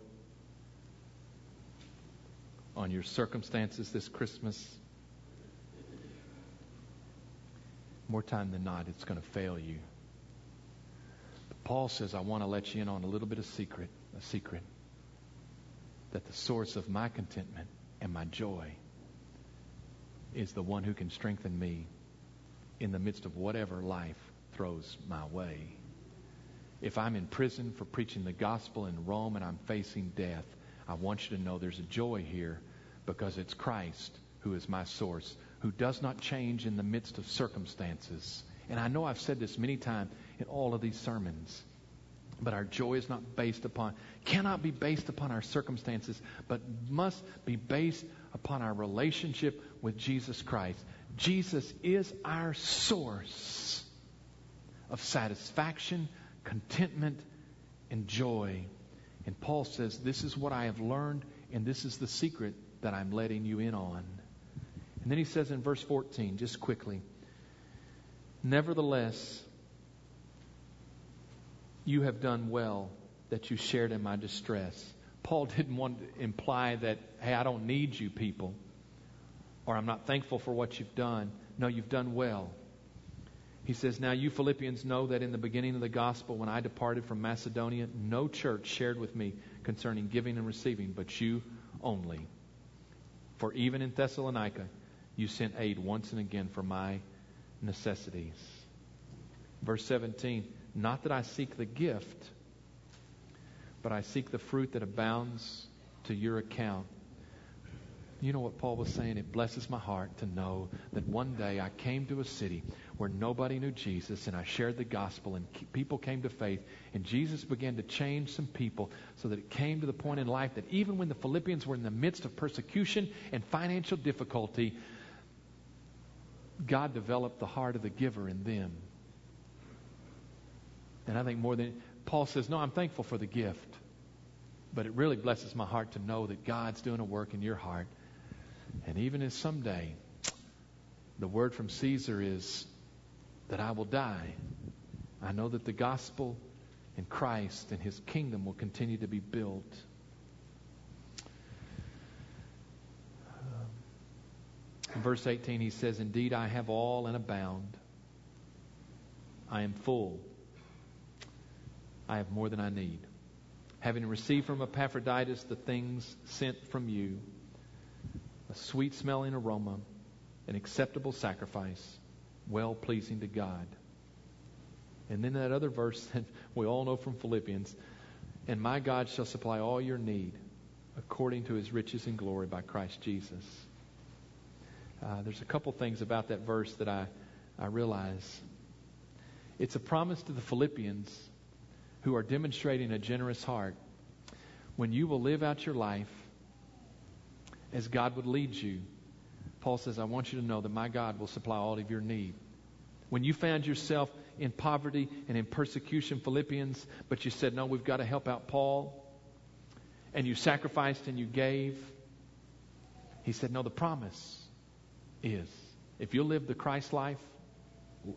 on 2.77 2.91
your 2.91 3.03
circumstances 3.03 3.91
this 3.91 4.09
Christmas, 4.09 4.75
more 8.09 8.23
time 8.23 8.53
than 8.53 8.63
not, 8.63 8.87
it's 8.89 9.05
going 9.05 9.21
to 9.21 9.27
fail 9.29 9.59
you. 9.59 9.79
But 11.49 11.65
Paul 11.65 11.89
says, 11.89 12.15
I 12.15 12.21
want 12.21 12.43
to 12.43 12.47
let 12.47 12.75
you 12.75 12.83
in 12.83 12.89
on 12.89 13.03
a 13.03 13.07
little 13.07 13.27
bit 13.27 13.39
of 13.39 13.47
secret, 13.47 13.89
a 14.17 14.23
secret, 14.23 14.63
that 16.13 16.25
the 16.27 16.33
source 16.33 16.77
of 16.77 16.89
my 16.89 17.09
contentment 17.09 17.67
and 18.01 18.13
my 18.13 18.25
joy 18.27 18.71
is 20.35 20.53
the 20.53 20.63
one 20.63 20.85
who 20.85 20.95
can 20.95 21.11
strengthen 21.11 21.59
me 21.59 21.87
in 22.79 22.93
the 22.93 22.99
midst 22.99 23.25
of 23.25 23.37
whatever 23.37 23.81
life 23.83 24.17
throws 24.53 24.97
my 25.09 25.25
way. 25.27 25.77
If 26.81 26.99
I'm 26.99 27.17
in 27.17 27.27
prison 27.27 27.73
for 27.77 27.85
preaching 27.85 28.25
the 28.25 28.33
gospel 28.33 28.87
in 28.87 29.07
Rome 29.07 29.37
and 29.37 29.45
I'm 29.45 29.59
facing 29.67 30.13
death, 30.15 30.45
I 30.89 30.95
want 30.95 31.31
you 31.31 31.37
to 31.37 31.43
know 31.43 31.59
there's 31.59 31.79
a 31.79 31.83
joy 31.83 32.23
here 32.23 32.61
because 33.07 33.39
it's 33.39 33.55
Christ 33.55 34.17
who 34.41 34.55
is 34.55 34.69
my 34.69 34.85
source, 34.85 35.35
who 35.61 35.73
does 35.73 36.03
not 36.03 36.21
change 36.21 36.67
in 36.67 36.77
the 36.77 36.83
midst 36.83 37.19
of 37.19 37.27
circumstances. 37.27 38.43
And 38.69 38.79
I 38.79 38.89
know 38.89 39.05
I've 39.05 39.21
said 39.21 39.41
this 39.41 39.59
many 39.59 39.77
times 39.77 40.13
in 40.39 40.47
all 40.47 40.75
of 40.75 40.81
these 40.81 40.99
sermons. 41.01 41.63
But 42.41 42.53
our 42.53 42.65
joy 42.65 42.95
is 42.95 43.09
not 43.09 43.35
based 43.35 43.65
upon, 43.65 43.95
cannot 44.27 44.63
be 44.63 44.71
based 44.71 45.09
upon 45.09 45.31
our 45.31 45.41
circumstances, 45.41 46.21
but 46.49 46.61
must 46.91 47.23
be 47.47 47.57
based 47.57 48.05
upon 48.35 48.61
our 48.61 48.75
relationship 48.75 49.63
with 49.81 49.97
Jesus 49.97 50.43
Christ. 50.43 50.79
Jesus 51.17 51.73
is 51.83 52.13
our 52.25 52.53
source 52.53 53.83
of 54.91 55.03
satisfaction, 55.03 56.09
contentment, 56.47 57.21
and 57.91 58.09
joy. 58.09 58.65
And 59.27 59.39
Paul 59.41 59.65
says, 59.65 59.99
This 59.99 60.25
is 60.25 60.37
what 60.37 60.53
I 60.53 60.65
have 60.65 60.81
learned, 60.81 61.25
and 61.53 61.67
this 61.67 61.85
is 61.85 61.99
the 61.99 62.07
secret 62.07 62.55
that 62.81 62.95
I'm 62.95 63.13
letting 63.13 63.45
you 63.45 63.59
in 63.59 63.75
on. 63.75 64.05
And 65.03 65.11
then 65.11 65.19
he 65.19 65.25
says 65.25 65.51
in 65.51 65.63
verse 65.63 65.83
14, 65.83 66.39
just 66.39 66.61
quickly, 66.61 67.03
Nevertheless, 68.43 69.43
you 71.85 72.03
have 72.03 72.21
done 72.21 72.51
well 72.51 72.91
that 73.31 73.51
you 73.51 73.57
shared 73.57 73.93
in 73.93 74.03
my 74.03 74.17
distress. 74.17 74.93
Paul 75.23 75.47
didn't 75.57 75.77
want 75.77 75.99
to 75.99 76.23
imply 76.23 76.77
that, 76.77 76.99
hey, 77.21 77.35
I 77.35 77.43
don't 77.43 77.67
need 77.67 77.99
you 77.99 78.09
people, 78.09 78.55
or 79.67 79.77
I'm 79.77 79.87
not 79.87 80.07
thankful 80.07 80.39
for 80.39 80.53
what 80.53 80.79
you've 80.79 80.95
done. 80.95 81.33
No, 81.59 81.67
you've 81.67 81.89
done 81.89 82.15
well. 82.15 82.51
He 83.67 83.73
says, 83.73 83.99
Now 83.99 84.13
you 84.13 84.31
Philippians 84.31 84.85
know 84.85 85.09
that 85.09 85.23
in 85.23 85.33
the 85.33 85.39
beginning 85.39 85.75
of 85.75 85.81
the 85.81 85.89
gospel, 85.89 86.37
when 86.37 86.49
I 86.49 86.61
departed 86.61 87.05
from 87.05 87.21
Macedonia, 87.21 87.89
no 87.95 88.29
church 88.29 88.67
shared 88.67 88.97
with 88.97 89.17
me 89.17 89.35
concerning 89.65 90.07
giving 90.07 90.39
and 90.39 90.47
receiving, 90.47 90.93
but 90.93 91.21
you 91.21 91.43
only. 91.83 92.29
For 93.39 93.53
even 93.55 93.83
in 93.83 93.93
Thessalonica, 93.93 94.67
you 95.17 95.27
sent 95.27 95.55
aid 95.59 95.81
once 95.81 96.13
and 96.13 96.21
again 96.21 96.49
for 96.53 96.63
my 96.63 97.01
necessities. 97.61 98.39
Verse 99.63 99.85
17 99.85 100.45
Not 100.77 101.03
that 101.03 101.11
I 101.11 101.23
seek 101.23 101.57
the 101.57 101.65
gift, 101.65 102.31
but 103.83 103.91
I 103.91 104.03
seek 104.03 104.31
the 104.31 104.39
fruit 104.39 104.73
that 104.75 104.85
abounds 104.85 105.67
to 106.05 106.15
your 106.15 106.39
account. 106.39 106.87
You 108.21 108.33
know 108.33 108.41
what 108.41 108.57
Paul 108.57 108.77
was 108.77 108.89
saying? 108.89 109.19
It 109.19 109.31
blesses 109.31 109.69
my 109.69 109.79
heart 109.79 110.17
to 110.19 110.27
know 110.27 110.69
that 110.95 111.07
one 111.07 111.35
day 111.35 111.61
I 111.61 111.69
came 111.77 112.07
to 112.07 112.21
a 112.21 112.25
city 112.25 112.65
where 112.97 113.11
nobody 113.11 113.59
knew 113.59 113.71
Jesus 113.73 114.27
and 114.27 114.35
I 114.35 114.43
shared 114.45 114.79
the 114.79 114.85
gospel 114.85 115.35
and 115.35 115.47
people 115.75 115.99
came 115.99 116.23
to 116.23 116.31
faith 116.31 116.61
and 116.95 117.05
Jesus 117.05 117.45
began 117.45 117.77
to 117.77 117.83
change 117.83 118.33
some 118.33 118.47
people 118.47 118.91
so 119.17 119.29
that 119.29 119.39
it 119.39 119.51
came 119.51 119.81
to 119.83 119.87
the 119.87 119.93
point 119.93 120.19
in 120.19 120.27
life 120.27 120.55
that 120.55 120.65
even 120.71 120.97
when 120.97 121.11
the 121.11 121.15
Philippians 121.15 121.67
were 121.67 121.75
in 121.75 121.83
the 121.83 121.91
midst 121.91 122.25
of 122.25 122.35
persecution 122.37 123.09
and 123.33 123.45
financial 123.45 123.99
difficulty, 123.99 124.75
God 126.67 126.95
developed 126.95 127.39
the 127.39 127.47
heart 127.47 127.77
of 127.77 127.83
the 127.83 127.91
giver 127.91 128.31
in 128.31 128.43
them. 128.45 128.73
And 131.07 131.19
I 131.19 131.23
think 131.23 131.39
more 131.39 131.55
than 131.55 131.83
Paul 132.07 132.25
says, 132.25 132.49
No, 132.49 132.57
I'm 132.57 132.71
thankful 132.71 133.05
for 133.05 133.19
the 133.19 133.27
gift. 133.27 133.75
But 134.75 134.87
it 134.87 134.93
really 134.93 135.17
blesses 135.17 135.55
my 135.55 135.65
heart 135.65 135.93
to 135.93 135.99
know 135.99 136.27
that 136.27 136.45
God's 136.45 136.81
doing 136.81 137.01
a 137.01 137.05
work 137.05 137.35
in 137.35 137.43
your 137.43 137.55
heart. 137.55 137.87
And 138.87 138.99
even 138.99 139.23
if 139.23 139.33
someday 139.33 139.95
the 141.19 141.27
word 141.27 141.55
from 141.55 141.69
Caesar 141.69 142.21
is 142.21 142.67
that 143.49 143.61
I 143.61 143.73
will 143.73 143.85
die, 143.85 144.35
I 145.23 145.33
know 145.33 145.49
that 145.49 145.65
the 145.65 145.73
gospel 145.73 146.37
and 146.97 147.09
Christ 147.09 147.73
and 147.73 147.81
his 147.81 148.01
kingdom 148.07 148.45
will 148.45 148.55
continue 148.55 148.97
to 148.99 149.07
be 149.07 149.21
built. 149.21 149.73
In 154.95 155.03
verse 155.03 155.27
18, 155.27 155.61
he 155.61 155.71
says, 155.71 156.01
Indeed, 156.01 156.33
I 156.33 156.49
have 156.49 156.71
all 156.71 157.07
and 157.07 157.17
abound. 157.17 157.77
I 159.51 159.63
am 159.63 159.75
full. 159.75 160.21
I 162.09 162.17
have 162.19 162.31
more 162.31 162.49
than 162.49 162.61
I 162.61 162.71
need. 162.71 163.01
Having 163.81 164.07
received 164.07 164.47
from 164.47 164.63
Epaphroditus 164.63 165.43
the 165.45 165.57
things 165.57 166.17
sent 166.25 166.69
from 166.69 166.89
you, 166.89 167.19
sweet 168.57 168.95
smelling 168.95 169.35
aroma, 169.35 169.77
an 170.49 170.57
acceptable 170.57 171.13
sacrifice, 171.13 171.99
well 172.49 172.75
pleasing 172.75 173.21
to 173.21 173.27
God. 173.27 173.67
And 175.09 175.23
then 175.23 175.35
that 175.35 175.53
other 175.53 175.69
verse 175.69 176.05
that 176.15 176.25
we 176.55 176.67
all 176.67 176.85
know 176.85 176.97
from 176.97 177.15
Philippians, 177.15 177.75
and 178.49 178.61
my 178.61 178.81
God 178.81 179.09
shall 179.09 179.25
supply 179.25 179.61
all 179.61 179.81
your 179.81 179.99
need 179.99 180.33
according 180.97 181.45
to 181.45 181.55
his 181.55 181.73
riches 181.73 182.07
and 182.07 182.17
glory 182.17 182.47
by 182.47 182.63
Christ 182.63 183.01
Jesus. 183.01 183.45
Uh, 185.05 185.23
there's 185.23 185.43
a 185.43 185.45
couple 185.45 185.73
things 185.73 186.01
about 186.01 186.29
that 186.29 186.41
verse 186.41 186.73
that 186.75 186.89
I, 186.89 187.07
I 187.59 187.67
realize. 187.67 188.41
It's 189.59 189.77
a 189.77 189.81
promise 189.81 190.23
to 190.23 190.33
the 190.33 190.41
Philippians 190.41 191.15
who 192.03 192.15
are 192.15 192.23
demonstrating 192.23 192.93
a 192.93 192.99
generous 192.99 193.43
heart. 193.45 193.75
When 194.77 194.93
you 194.93 195.07
will 195.07 195.21
live 195.21 195.43
out 195.43 195.67
your 195.67 195.75
life 195.75 196.11
as 197.77 197.89
God 197.89 198.17
would 198.17 198.25
lead 198.27 198.55
you, 198.55 198.81
Paul 199.61 199.77
says, 199.77 199.99
I 199.99 200.05
want 200.05 200.33
you 200.33 200.41
to 200.41 200.45
know 200.45 200.63
that 200.63 200.71
my 200.71 200.89
God 200.89 201.21
will 201.21 201.27
supply 201.27 201.59
all 201.59 201.79
of 201.79 201.91
your 201.91 202.01
need. 202.01 202.33
When 203.11 203.23
you 203.23 203.35
found 203.35 203.67
yourself 203.67 204.09
in 204.39 204.51
poverty 204.51 205.11
and 205.29 205.37
in 205.37 205.45
persecution, 205.45 206.21
Philippians, 206.21 206.87
but 207.11 207.27
you 207.27 207.31
said, 207.31 207.53
No, 207.53 207.67
we've 207.67 207.85
got 207.85 207.99
to 207.99 208.05
help 208.05 208.29
out 208.29 208.49
Paul, 208.49 209.05
and 210.15 210.27
you 210.27 210.35
sacrificed 210.35 211.07
and 211.07 211.19
you 211.19 211.27
gave, 211.27 211.77
he 213.25 213.33
said, 213.33 213.53
No, 213.53 213.63
the 213.63 213.69
promise 213.69 214.43
is. 215.23 215.49
If 215.99 216.15
you 216.15 216.23
live 216.23 216.47
the 216.47 216.55
Christ 216.55 216.95
life 216.95 217.21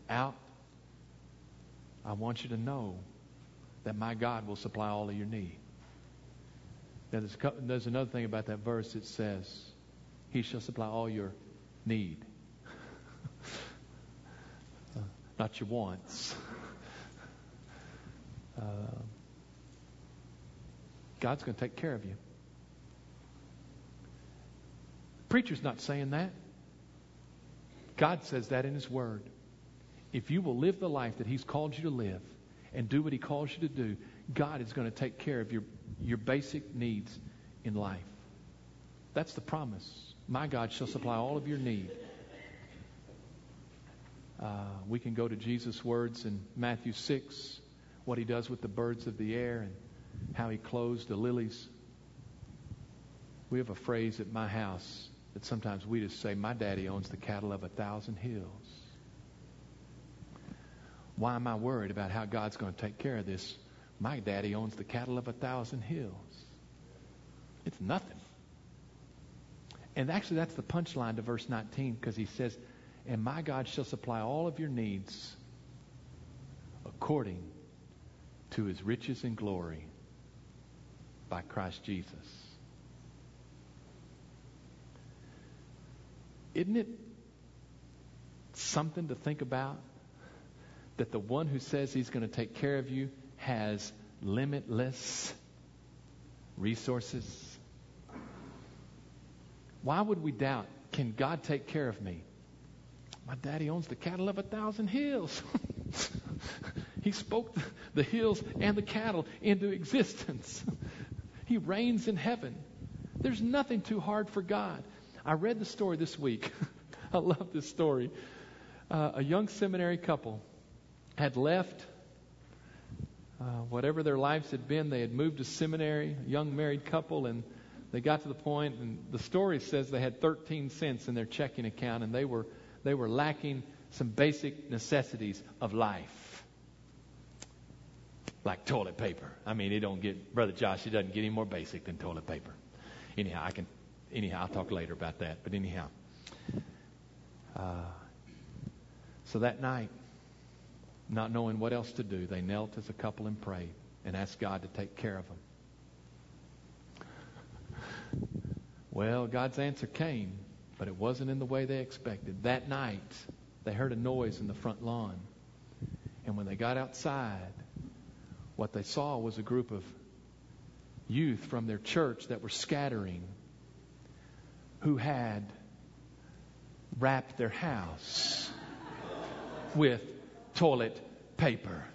out, 0.10 0.36
I 2.06 2.14
want 2.14 2.44
you 2.44 2.50
to 2.52 2.58
know 2.58 2.98
that 3.84 3.98
my 3.98 4.14
God 4.14 4.48
will 4.48 4.56
supply 4.56 4.88
all 4.88 5.10
of 5.10 5.16
your 5.16 5.28
need. 5.28 5.60
Now, 7.12 7.20
there's, 7.22 7.38
there's 7.62 7.88
another 7.88 8.10
thing 8.10 8.26
about 8.26 8.46
that 8.48 8.60
verse. 8.60 8.96
It 8.96 9.06
says, 9.06 9.62
He 10.32 10.42
shall 10.42 10.62
supply 10.62 10.88
all 10.88 11.10
your 11.10 11.32
need. 11.86 12.18
not 15.40 15.60
your 15.60 15.70
wants. 15.70 16.36
Uh, 18.58 18.64
God's 21.20 21.44
going 21.44 21.56
to 21.56 21.60
take 21.60 21.76
care 21.76 21.94
of 21.94 22.06
you. 22.06 22.16
Preacher's 25.30 25.64
not 25.64 25.80
saying 25.80 26.12
that. 26.12 26.32
God 27.98 28.24
says 28.24 28.48
that 28.50 28.66
in 28.66 28.74
His 28.74 28.90
Word. 28.90 29.24
If 30.12 30.32
you 30.32 30.42
will 30.42 30.58
live 30.58 30.80
the 30.80 30.90
life 30.90 31.18
that 31.18 31.28
He's 31.28 31.44
called 31.44 31.76
you 31.78 31.84
to 31.84 31.90
live 31.90 32.22
and 32.74 32.90
do 32.90 33.02
what 33.02 33.14
He 33.14 33.20
calls 33.20 33.52
you 33.52 33.68
to 33.68 33.74
do, 33.74 33.96
God 34.34 34.62
is 34.62 34.74
going 34.74 34.90
to 34.90 34.96
take 34.96 35.20
care 35.20 35.40
of 35.40 35.52
your, 35.52 35.64
your 36.04 36.18
basic 36.18 36.76
needs 36.76 37.18
in 37.64 37.76
life. 37.76 38.00
That's 39.14 39.34
the 39.34 39.42
promise. 39.42 40.14
My 40.28 40.48
God 40.48 40.72
shall 40.72 40.88
supply 40.88 41.16
all 41.16 41.38
of 41.38 41.48
your 41.48 41.58
need. 41.58 41.90
Uh, 44.42 44.64
we 44.88 45.00
can 45.00 45.14
go 45.14 45.28
to 45.28 45.36
Jesus' 45.36 45.84
words 45.84 46.26
in 46.26 46.40
Matthew 46.56 46.94
6, 46.94 47.60
what 48.06 48.18
he 48.18 48.24
does 48.24 48.50
with 48.50 48.62
the 48.62 48.68
birds 48.68 49.06
of 49.06 49.18
the 49.18 49.36
air 49.36 49.60
and 49.60 49.74
how 50.34 50.50
he 50.50 50.58
clothes 50.58 51.06
the 51.06 51.16
lilies. 51.16 51.68
We 53.50 53.58
have 53.58 53.70
a 53.70 53.76
phrase 53.76 54.20
at 54.20 54.32
my 54.32 54.48
house 54.48 55.10
that 55.34 55.44
sometimes 55.44 55.86
we 55.86 56.00
just 56.00 56.22
say, 56.22 56.36
My 56.36 56.54
daddy 56.54 56.88
owns 56.88 57.10
the 57.10 57.18
cattle 57.18 57.52
of 57.52 57.64
a 57.64 57.70
thousand 57.70 58.16
hills. 58.16 58.46
Why 61.18 61.36
am 61.36 61.48
I 61.48 61.56
worried 61.56 61.92
about 61.92 62.12
how 62.12 62.26
God's 62.26 62.56
going 62.56 62.74
to 62.74 62.80
take 62.80 62.98
care 62.98 63.18
of 63.18 63.26
this? 63.26 63.58
My 64.00 64.20
daddy 64.20 64.56
owns 64.56 64.76
the 64.76 64.84
cattle 64.84 65.18
of 65.18 65.28
a 65.28 65.34
thousand 65.34 65.82
hills. 65.82 66.14
It's 67.66 67.80
nothing. 67.82 68.18
And 69.96 70.10
actually, 70.10 70.38
that's 70.38 70.54
the 70.54 70.64
punchline 70.64 71.18
to 71.18 71.22
verse 71.22 71.50
19 71.50 71.94
because 71.94 72.16
he 72.16 72.26
says, 72.26 72.58
And 73.06 73.24
my 73.24 73.42
God 73.42 73.68
shall 73.68 73.84
supply 73.84 74.22
all 74.22 74.48
of 74.48 74.60
your 74.60 74.70
needs 74.70 75.36
according 76.86 77.44
to 78.52 78.64
his 78.64 78.82
riches 78.82 79.24
and 79.24 79.36
glory 79.36 79.86
by 81.28 81.42
Christ 81.42 81.84
Jesus. 81.84 82.14
Isn't 86.54 86.78
it 86.78 86.88
something 88.54 89.10
to 89.10 89.16
think 89.16 89.42
about 89.42 89.78
that 90.98 91.12
the 91.12 91.20
one 91.20 91.48
who 91.48 91.60
says 91.60 91.94
he's 91.94 92.10
going 92.10 92.28
to 92.28 92.34
take 92.34 92.56
care 92.56 92.78
of 92.78 92.90
you 92.90 93.10
has 93.40 93.92
limitless 94.22 95.34
resources? 96.58 97.58
Why 99.82 100.02
would 100.02 100.22
we 100.22 100.32
doubt? 100.32 100.68
Can 100.92 101.14
God 101.16 101.44
take 101.44 101.68
care 101.68 101.88
of 101.88 102.02
me? 102.02 102.24
My 103.28 103.36
daddy 103.36 103.70
owns 103.70 103.88
the 103.88 103.96
cattle 103.96 104.28
of 104.28 104.38
a 104.38 104.44
thousand 104.44 104.88
hills. 104.88 105.42
he 107.04 107.12
spoke 107.12 107.56
the 107.94 108.04
hills 108.04 108.42
and 108.60 108.76
the 108.76 108.82
cattle 108.82 109.26
into 109.42 109.70
existence. 109.70 110.64
he 111.46 111.58
reigns 111.58 112.08
in 112.08 112.16
heaven. 112.16 112.56
There's 113.16 113.42
nothing 113.42 113.82
too 113.82 114.00
hard 114.00 114.30
for 114.30 114.42
God. 114.42 114.84
I 115.26 115.34
read 115.34 115.60
the 115.60 115.66
story 115.66 115.98
this 115.98 116.18
week. 116.18 116.52
I 117.14 117.20
love 117.20 117.50
this 117.54 117.70
story. 117.70 118.12
Uh, 118.90 119.12
a 119.16 119.24
young 119.24 119.48
seminary 119.48 119.98
couple 119.98 120.42
had 121.18 121.38
left 121.38 121.86
uh, 123.40 123.44
whatever 123.70 124.04
their 124.04 124.18
lives 124.18 124.52
had 124.52 124.68
been. 124.68 124.90
They 124.90 125.02
had 125.02 125.14
moved 125.14 125.38
to 125.38 125.46
seminary, 125.46 126.16
a 126.26 126.30
young 126.30 126.56
married 126.56 126.86
couple, 126.86 127.26
and 127.26 127.44
they 127.92 128.02
got 128.02 128.22
to 128.24 128.28
the 128.28 128.34
point, 128.34 128.76
and 128.80 129.04
the 129.12 129.20
story 129.20 129.60
says 129.60 129.90
they 129.90 130.00
had 130.00 130.22
13 130.22 130.70
cents 130.70 131.08
in 131.08 131.16
their 131.16 131.26
checking 131.26 131.66
account, 131.66 132.04
and 132.04 132.14
they 132.14 132.26
were 132.26 132.46
they 132.84 132.94
were 132.94 133.10
lacking 133.10 133.64
some 133.92 134.08
basic 134.08 134.70
necessities 134.70 135.42
of 135.60 135.74
life, 135.74 136.44
like 138.44 138.66
toilet 138.66 138.98
paper. 138.98 139.32
I 139.46 139.54
mean, 139.54 139.72
it 139.72 139.80
don't 139.80 140.02
get 140.02 140.34
brother 140.34 140.52
Josh. 140.52 140.86
It 140.86 140.92
doesn't 140.92 141.14
get 141.14 141.22
any 141.22 141.30
more 141.30 141.46
basic 141.46 141.86
than 141.86 141.98
toilet 141.98 142.28
paper. 142.28 142.52
Anyhow, 143.18 143.42
I 143.44 143.52
can 143.52 143.66
anyhow, 144.14 144.42
I'll 144.42 144.48
talk 144.48 144.72
later 144.72 144.94
about 144.94 145.20
that. 145.20 145.40
But 145.44 145.54
anyhow, 145.54 145.88
uh, 147.56 147.86
so 149.26 149.40
that 149.40 149.62
night, 149.62 149.90
not 151.10 151.32
knowing 151.32 151.60
what 151.60 151.74
else 151.74 151.92
to 151.94 152.04
do, 152.04 152.28
they 152.28 152.42
knelt 152.42 152.78
as 152.78 152.90
a 152.90 152.94
couple 152.94 153.28
and 153.28 153.40
prayed 153.42 153.74
and 154.06 154.16
asked 154.16 154.40
God 154.40 154.62
to 154.62 154.68
take 154.68 154.96
care 154.96 155.18
of 155.18 155.26
them. 155.28 155.38
Well, 158.92 159.28
God's 159.28 159.60
answer 159.60 159.88
came, 159.88 160.34
but 160.78 160.88
it 160.88 160.96
wasn't 160.96 161.30
in 161.30 161.40
the 161.40 161.46
way 161.46 161.66
they 161.66 161.80
expected. 161.80 162.44
That 162.44 162.70
night, 162.70 163.14
they 163.64 163.74
heard 163.74 163.92
a 163.92 163.96
noise 163.96 164.40
in 164.40 164.48
the 164.48 164.54
front 164.54 164.84
lawn. 164.84 165.20
And 166.26 166.38
when 166.38 166.46
they 166.46 166.56
got 166.56 166.78
outside, 166.78 167.54
what 168.56 168.74
they 168.74 168.84
saw 168.84 169.18
was 169.18 169.38
a 169.38 169.42
group 169.42 169.72
of 169.72 169.84
youth 171.08 171.46
from 171.46 171.66
their 171.66 171.78
church 171.78 172.28
that 172.28 172.42
were 172.42 172.50
scattering 172.50 173.24
who 174.82 174.98
had 174.98 175.44
wrapped 177.00 177.38
their 177.38 177.50
house 177.50 178.50
with 179.76 180.02
toilet 180.60 181.00
paper. 181.38 181.86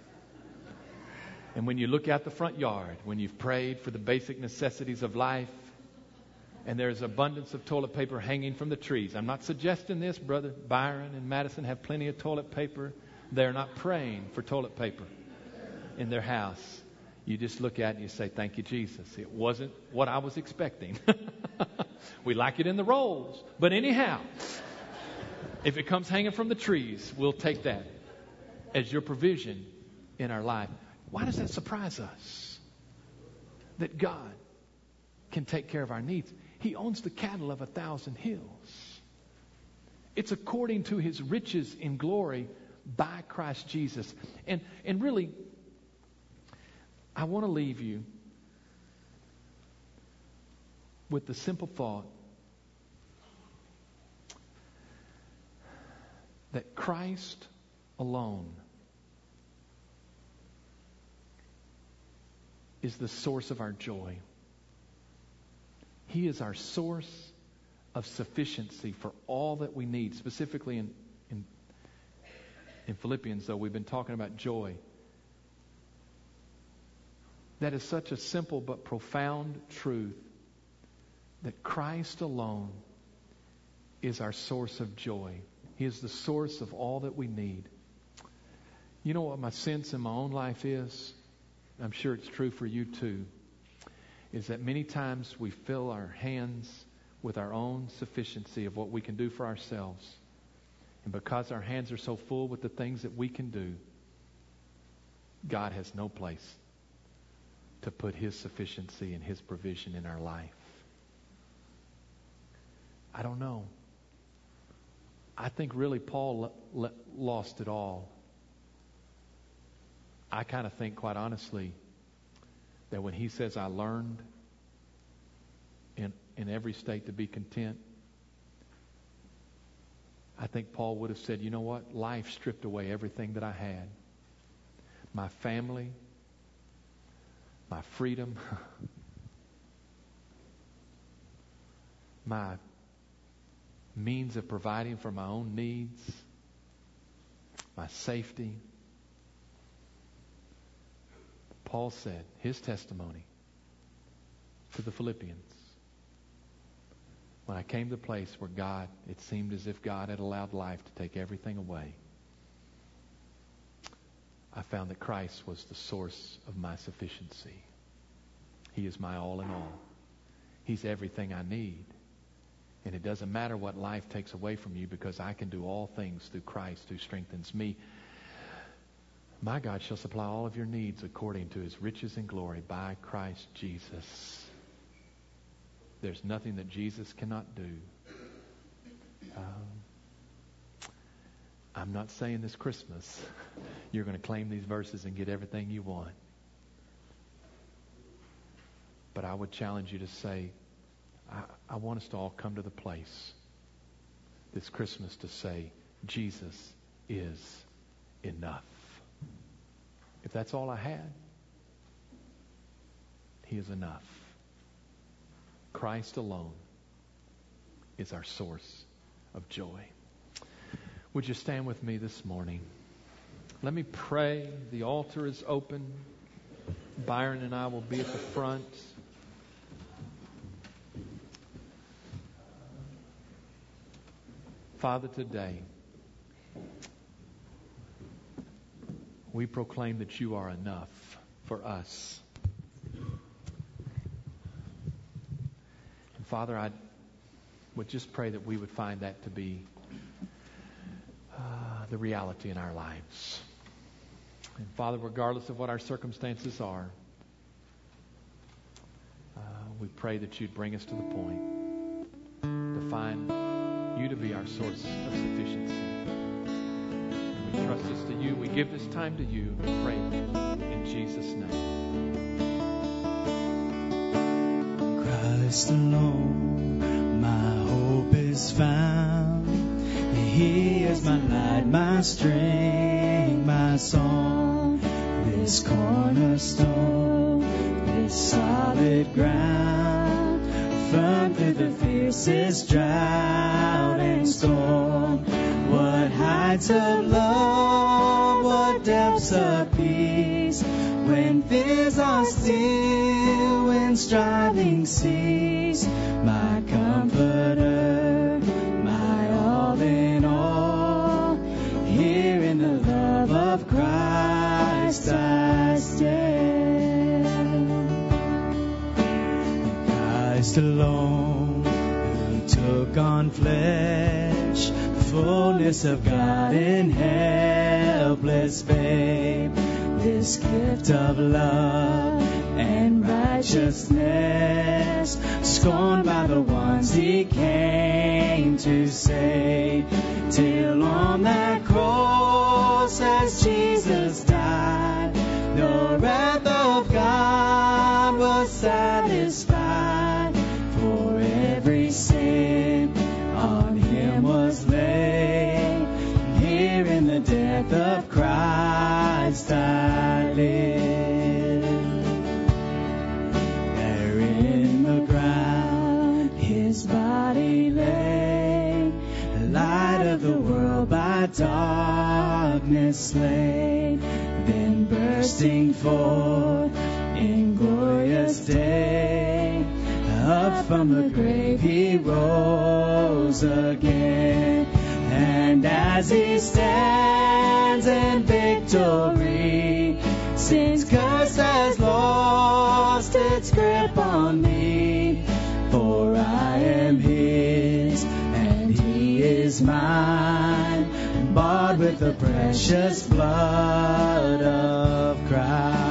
And 1.55 1.67
when 1.67 1.77
you 1.77 1.85
look 1.85 2.07
out 2.07 2.23
the 2.23 2.31
front 2.31 2.59
yard, 2.59 2.97
when 3.03 3.19
you've 3.19 3.37
prayed 3.37 3.79
for 3.79 3.91
the 3.91 3.99
basic 3.99 4.39
necessities 4.39 5.03
of 5.03 5.15
life, 5.15 5.47
and 6.65 6.79
there's 6.79 7.03
abundance 7.03 7.53
of 7.53 7.63
toilet 7.63 7.93
paper 7.93 8.19
hanging 8.19 8.55
from 8.55 8.69
the 8.69 8.75
trees. 8.75 9.15
I'm 9.15 9.27
not 9.27 9.43
suggesting 9.43 9.99
this, 9.99 10.17
brother. 10.17 10.49
Byron 10.49 11.13
and 11.13 11.29
Madison 11.29 11.63
have 11.63 11.83
plenty 11.83 12.07
of 12.07 12.17
toilet 12.17 12.49
paper. 12.49 12.91
They're 13.31 13.53
not 13.53 13.75
praying 13.75 14.29
for 14.33 14.41
toilet 14.41 14.75
paper 14.75 15.03
in 15.99 16.09
their 16.09 16.21
house. 16.21 16.81
You 17.23 17.37
just 17.37 17.61
look 17.61 17.77
at 17.77 17.91
it 17.91 17.95
and 17.97 18.01
you 18.01 18.09
say, 18.09 18.29
Thank 18.29 18.57
you, 18.57 18.63
Jesus. 18.63 19.07
It 19.19 19.29
wasn't 19.29 19.73
what 19.91 20.07
I 20.07 20.17
was 20.17 20.37
expecting. 20.37 20.97
We 22.23 22.33
like 22.33 22.59
it 22.59 22.67
in 22.67 22.75
the 22.75 22.83
rolls. 22.83 23.43
But 23.59 23.71
anyhow, 23.73 24.19
if 25.63 25.77
it 25.77 25.83
comes 25.83 26.09
hanging 26.09 26.31
from 26.31 26.49
the 26.49 26.55
trees, 26.55 27.13
we'll 27.17 27.33
take 27.33 27.63
that 27.63 27.83
as 28.75 28.91
your 28.91 29.01
provision 29.01 29.65
in 30.19 30.29
our 30.29 30.43
life. 30.43 30.69
Why 31.09 31.23
does 31.23 31.37
that 31.37 31.49
surprise 31.49 31.99
us? 31.99 32.59
That 33.79 33.97
God 33.97 34.33
can 35.31 35.45
take 35.45 35.69
care 35.69 35.81
of 35.81 35.91
our 35.91 36.01
needs. 36.01 36.31
He 36.59 36.75
owns 36.75 37.01
the 37.01 37.09
cattle 37.09 37.51
of 37.51 37.61
a 37.61 37.65
thousand 37.65 38.15
hills. 38.15 39.01
It's 40.15 40.31
according 40.33 40.83
to 40.83 40.97
his 40.97 41.21
riches 41.21 41.73
in 41.79 41.97
glory 41.97 42.49
by 42.97 43.23
Christ 43.29 43.67
Jesus. 43.67 44.13
And, 44.45 44.59
and 44.83 45.01
really, 45.01 45.31
I 47.15 47.23
want 47.23 47.45
to 47.45 47.51
leave 47.51 47.79
you 47.79 48.03
with 51.09 51.27
the 51.27 51.33
simple 51.33 51.67
thought 51.67 52.05
that 56.51 56.75
Christ 56.75 57.47
alone 57.99 58.53
is 62.85 62.95
the 62.97 63.07
source 63.07 63.49
of 63.51 63.61
our 63.61 63.71
joy. 63.71 64.15
He 66.07 66.27
is 66.27 66.39
our 66.39 66.53
source 66.53 67.31
of 67.95 68.05
sufficiency 68.05 68.91
for 68.91 69.11
all 69.25 69.57
that 69.57 69.75
we 69.75 69.85
need. 69.85 70.15
Specifically 70.15 70.77
in, 70.77 70.93
in, 71.31 71.45
in 72.87 72.93
Philippians, 72.95 73.47
though, 73.47 73.57
we've 73.57 73.73
been 73.73 73.85
talking 73.85 74.13
about 74.13 74.37
joy. 74.37 74.75
That 77.59 77.73
is 77.73 77.81
such 77.81 78.11
a 78.11 78.17
simple 78.17 78.61
but 78.61 78.83
profound 78.83 79.59
truth 79.71 80.15
that 81.41 81.63
Christ 81.63 82.21
alone 82.21 82.69
is 84.03 84.21
our 84.21 84.31
source 84.31 84.79
of 84.79 84.95
joy. 84.95 85.33
He 85.77 85.85
is 85.85 86.01
the 86.01 86.09
source 86.09 86.61
of 86.61 86.73
all 86.73 86.99
that 86.99 87.15
we 87.15 87.27
need. 87.27 87.63
You 89.03 89.15
know 89.15 89.23
what 89.23 89.39
my 89.39 89.49
sense 89.49 89.93
in 89.93 90.01
my 90.01 90.11
own 90.11 90.31
life 90.31 90.65
is? 90.65 91.13
I'm 91.81 91.91
sure 91.91 92.13
it's 92.13 92.27
true 92.27 92.51
for 92.51 92.65
you 92.65 92.85
too. 92.85 93.25
Is 94.31 94.47
that 94.47 94.61
many 94.61 94.83
times 94.83 95.35
we 95.39 95.51
fill 95.51 95.91
our 95.91 96.07
hands 96.07 96.85
with 97.21 97.37
our 97.37 97.53
own 97.53 97.89
sufficiency 97.97 98.65
of 98.65 98.75
what 98.75 98.91
we 98.91 99.01
can 99.01 99.15
do 99.15 99.29
for 99.29 99.45
ourselves. 99.45 100.07
And 101.03 101.11
because 101.11 101.51
our 101.51 101.61
hands 101.61 101.91
are 101.91 101.97
so 101.97 102.15
full 102.15 102.47
with 102.47 102.61
the 102.61 102.69
things 102.69 103.01
that 103.01 103.15
we 103.15 103.29
can 103.29 103.49
do, 103.49 103.73
God 105.47 105.71
has 105.71 105.93
no 105.95 106.09
place 106.09 106.55
to 107.81 107.91
put 107.91 108.15
His 108.15 108.37
sufficiency 108.37 109.13
and 109.13 109.23
His 109.23 109.41
provision 109.41 109.95
in 109.95 110.05
our 110.05 110.19
life. 110.19 110.49
I 113.13 113.21
don't 113.21 113.39
know. 113.39 113.63
I 115.37 115.49
think 115.49 115.73
really 115.75 115.99
Paul 115.99 116.53
lost 117.17 117.61
it 117.61 117.67
all. 117.67 118.09
I 120.35 120.43
kind 120.43 120.67
of 120.67 120.73
think, 120.73 120.97
quite 120.97 121.15
honestly, 121.15 121.71
that 122.89 123.01
when 123.01 123.13
he 123.13 123.29
says, 123.29 123.55
I 123.55 123.67
learned 123.67 124.21
in, 125.95 126.11
in 126.35 126.49
every 126.49 126.73
state 126.73 127.05
to 127.05 127.13
be 127.13 127.25
content, 127.25 127.77
I 130.37 130.47
think 130.47 130.73
Paul 130.73 130.97
would 130.97 131.09
have 131.09 131.19
said, 131.19 131.39
you 131.39 131.51
know 131.51 131.61
what? 131.61 131.95
Life 131.95 132.31
stripped 132.31 132.65
away 132.65 132.91
everything 132.91 133.35
that 133.35 133.43
I 133.43 133.53
had. 133.53 133.87
My 135.13 135.29
family, 135.29 135.93
my 137.71 137.81
freedom, 137.93 138.35
my 142.25 142.57
means 143.95 144.35
of 144.35 144.49
providing 144.49 144.97
for 144.97 145.13
my 145.13 145.27
own 145.27 145.55
needs, 145.55 146.11
my 147.77 147.87
safety. 147.87 148.57
Paul 151.75 151.89
said, 151.89 152.23
his 152.37 152.61
testimony 152.61 153.25
to 154.75 154.81
the 154.81 154.91
Philippians. 154.91 155.53
When 157.47 157.57
I 157.57 157.63
came 157.63 157.89
to 157.89 157.97
the 157.97 158.01
place 158.01 158.33
where 158.39 158.49
God, 158.49 158.87
it 159.09 159.19
seemed 159.19 159.51
as 159.51 159.67
if 159.67 159.81
God 159.81 160.07
had 160.07 160.19
allowed 160.19 160.53
life 160.53 160.79
to 160.85 160.91
take 160.93 161.17
everything 161.17 161.57
away, 161.57 161.93
I 164.53 164.61
found 164.61 164.89
that 164.89 165.01
Christ 165.01 165.45
was 165.45 165.65
the 165.65 165.75
source 165.75 166.37
of 166.47 166.55
my 166.55 166.77
sufficiency. 166.77 167.61
He 168.71 168.85
is 168.85 168.97
my 168.97 169.17
all 169.17 169.41
in 169.41 169.51
all. 169.51 169.73
He's 170.63 170.85
everything 170.85 171.33
I 171.33 171.41
need. 171.41 171.83
And 172.85 172.95
it 172.95 173.03
doesn't 173.03 173.33
matter 173.33 173.57
what 173.57 173.77
life 173.77 174.07
takes 174.07 174.33
away 174.33 174.55
from 174.55 174.77
you 174.77 174.87
because 174.87 175.19
I 175.19 175.33
can 175.33 175.49
do 175.49 175.65
all 175.65 175.87
things 175.97 176.29
through 176.31 176.41
Christ 176.45 176.85
who 176.87 176.97
strengthens 176.97 177.53
me. 177.53 177.75
My 179.41 179.59
God 179.59 179.81
shall 179.81 179.97
supply 179.97 180.25
all 180.25 180.45
of 180.45 180.55
your 180.55 180.65
needs 180.65 181.03
according 181.03 181.49
to 181.49 181.59
his 181.59 181.81
riches 181.81 182.17
and 182.17 182.27
glory 182.27 182.63
by 182.67 182.97
Christ 183.01 183.47
Jesus. 183.53 184.45
There's 186.01 186.23
nothing 186.23 186.55
that 186.55 186.69
Jesus 186.69 187.13
cannot 187.13 187.55
do. 187.55 187.69
Um, 189.35 190.91
I'm 191.75 191.91
not 191.91 192.09
saying 192.11 192.41
this 192.41 192.55
Christmas 192.55 193.21
you're 193.91 194.03
going 194.03 194.17
to 194.17 194.21
claim 194.21 194.49
these 194.49 194.65
verses 194.65 195.05
and 195.05 195.15
get 195.15 195.29
everything 195.29 195.69
you 195.69 195.81
want. 195.81 196.11
But 199.13 199.25
I 199.25 199.33
would 199.33 199.51
challenge 199.51 199.93
you 199.93 199.99
to 199.99 200.07
say, 200.07 200.51
I, 201.31 201.43
I 201.69 201.75
want 201.77 202.01
us 202.01 202.07
to 202.09 202.17
all 202.17 202.33
come 202.35 202.55
to 202.55 202.61
the 202.61 202.69
place 202.69 203.33
this 204.53 204.69
Christmas 204.69 205.15
to 205.17 205.27
say, 205.27 205.71
Jesus 206.05 206.73
is 207.09 207.65
enough. 208.23 208.63
If 210.25 210.33
that's 210.33 210.53
all 210.53 210.69
I 210.69 210.75
had, 210.75 211.13
He 213.45 213.57
is 213.57 213.69
enough. 213.69 214.03
Christ 215.71 216.17
alone 216.17 216.53
is 217.97 218.11
our 218.11 218.23
source 218.23 218.83
of 219.33 219.47
joy. 219.49 219.85
Would 221.13 221.27
you 221.27 221.33
stand 221.33 221.65
with 221.65 221.81
me 221.83 221.97
this 221.97 222.25
morning? 222.25 222.59
Let 223.61 223.73
me 223.73 223.83
pray. 223.83 224.49
The 224.71 224.83
altar 224.83 225.25
is 225.25 225.43
open. 225.47 225.85
Byron 227.05 227.41
and 227.41 227.53
I 227.53 227.67
will 227.67 227.81
be 227.81 227.99
at 227.99 228.07
the 228.07 228.17
front. 228.17 228.65
Father, 234.79 235.07
today, 235.07 235.61
we 239.35 239.45
proclaim 239.45 239.99
that 239.99 240.19
you 240.19 240.35
are 240.35 240.49
enough 240.49 241.17
for 241.43 241.63
us. 241.65 242.19
And 242.93 243.19
Father, 246.27 246.57
I 246.57 246.71
would 247.75 247.89
just 247.89 248.13
pray 248.13 248.29
that 248.29 248.45
we 248.45 248.55
would 248.55 248.69
find 248.69 249.01
that 249.01 249.21
to 249.23 249.29
be 249.29 249.61
uh, 251.37 251.39
the 251.89 251.97
reality 251.97 252.49
in 252.49 252.57
our 252.57 252.73
lives. 252.73 253.41
And 254.57 254.65
Father, 254.77 254.97
regardless 254.97 255.49
of 255.49 255.59
what 255.59 255.69
our 255.69 255.79
circumstances 255.79 256.61
are, 256.61 256.85
uh, 259.35 259.41
we 259.81 259.87
pray 259.87 260.17
that 260.17 260.39
you'd 260.39 260.53
bring 260.53 260.75
us 260.75 260.85
to 260.85 260.95
the 260.95 261.03
point 261.13 261.41
to 262.41 262.87
find 262.89 263.29
you 263.99 264.07
to 264.07 264.15
be 264.15 264.33
our 264.33 264.47
source 264.47 264.85
of 264.85 265.13
sufficiency. 265.13 266.24
And 267.87 268.07
to 268.07 268.13
you. 268.23 268.35
We 268.35 268.47
give 268.47 268.71
this 268.71 268.87
time 268.87 269.17
to 269.17 269.23
you. 269.23 269.55
We 269.59 269.67
pray 269.83 269.95
in 269.95 270.85
Jesus' 270.85 271.33
name. 271.33 271.75
Christ 275.03 275.69
alone, 275.69 277.21
my 277.21 277.55
hope 277.69 278.13
is 278.15 278.51
found. 278.51 279.47
He 280.15 280.83
is 280.83 281.05
my 281.05 281.17
light, 281.17 281.67
my 281.67 282.01
strength, 282.01 283.45
my 283.45 283.77
song. 283.77 284.79
This 285.25 285.59
cornerstone, 285.61 287.41
this 287.85 288.31
solid 288.31 289.13
ground, 289.13 290.41
firm 290.91 291.33
through 291.35 291.53
the 291.53 291.69
fiercest 291.69 292.69
drought 292.69 293.99
and 293.99 294.27
storm. 294.27 295.23
What 295.71 296.11
heights 296.11 296.69
of 296.69 297.05
love, 297.07 297.74
depths 299.29 299.31
of 299.31 299.77
peace, 299.77 300.61
when 300.63 301.41
fears 301.43 301.97
are 301.99 302.25
still, 302.25 303.65
when 303.67 303.95
striving 303.95 304.85
cease, 304.85 305.87
my 306.23 306.61
comforter, 306.67 308.39
my 308.83 309.31
all 309.31 309.81
in 309.81 310.25
all, 310.25 311.35
here 311.85 312.43
in 312.43 312.59
the 312.59 312.79
love 312.91 313.31
of 313.31 313.67
Christ 313.67 315.09
I 315.09 315.77
stand. 315.79 317.25
Christ 319.87 320.57
alone, 320.57 321.63
who 321.63 322.47
took 322.47 322.97
on 322.97 323.31
flesh, 323.31 324.04
fullness 325.15 325.85
of 325.85 326.03
God 326.03 326.53
in 326.53 326.91
helpless 326.91 328.61
babe, 328.63 329.55
this 329.99 330.35
gift 330.35 330.89
of 330.89 331.17
love 331.17 332.21
and 332.59 333.07
righteousness 333.07 335.17
scorned 335.41 336.03
by 336.03 336.27
the 336.27 336.41
ones 336.41 336.93
he 336.93 337.23
came 337.23 338.57
to 338.57 338.89
save. 338.89 339.85
Till 340.31 340.83
on 340.83 341.23
that 341.23 341.63
cross, 341.63 342.99
as 342.99 343.41
Jesus 343.41 344.21
died, 344.25 345.13
the 345.55 345.97
wrath 345.97 346.45
of 346.45 346.91
God 346.91 346.94
darkness 372.65 373.11
slain, 373.11 373.99
then 374.45 374.85
bursting 374.85 375.71
forth 375.73 376.75
in 377.15 377.55
glorious 377.55 378.39
day, 378.39 379.63
up 380.23 380.65
from 380.65 380.89
the 380.89 381.09
grave 381.09 381.61
he 381.61 381.97
rose 381.97 383.43
again. 383.43 384.65
And 385.11 385.63
as 385.65 386.09
he 386.09 386.39
stands 386.39 387.85
in 387.85 388.23
victory, 388.23 389.99
sin's 390.35 390.85
curse 390.85 391.35
has 391.35 391.79
lost 391.79 393.13
its 393.15 393.51
grip 393.51 393.95
on 393.95 394.41
me. 394.41 395.23
For 395.69 396.15
I 396.15 396.57
am 396.57 396.99
his, 396.99 398.03
and 398.03 398.71
he 398.71 399.21
is 399.21 399.61
mine, 399.61 400.24
bought 401.35 401.77
with 401.77 401.99
the 401.99 402.13
precious 402.13 403.05
blood 403.07 404.41
of 404.41 405.17
Christ. 405.27 405.84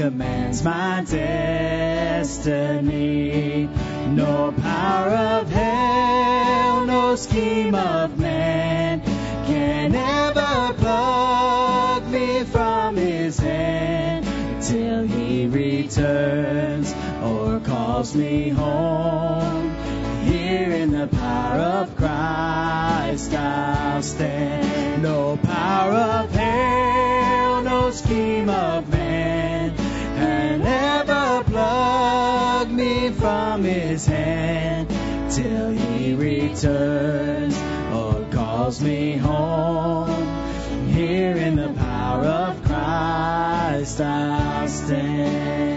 Commands 0.00 0.64
my 0.64 1.04
destiny. 1.06 1.68
No 4.06 4.54
power 4.62 5.10
of 5.10 5.50
hell, 5.50 6.86
no 6.86 7.14
scheme 7.16 7.74
of 7.74 8.18
man 8.18 9.02
can 9.44 9.94
ever 9.94 10.72
pluck 10.78 12.06
me 12.06 12.44
from 12.44 12.96
his 12.96 13.38
hand 13.38 14.24
till 14.62 15.02
he 15.06 15.46
returns 15.48 16.94
or 17.22 17.60
calls 17.60 18.14
me 18.14 18.48
home. 18.48 19.09
His 34.00 34.06
hand 34.06 34.88
till 35.30 35.70
he 35.70 36.14
returns 36.14 37.56
or 37.92 38.26
calls 38.30 38.80
me 38.80 39.16
home. 39.16 40.88
Here 40.88 41.36
in 41.36 41.56
the 41.56 41.72
power 41.74 42.24
of 42.24 42.62
Christ 42.64 44.00
I'll 44.00 44.68
stand. 44.68 45.69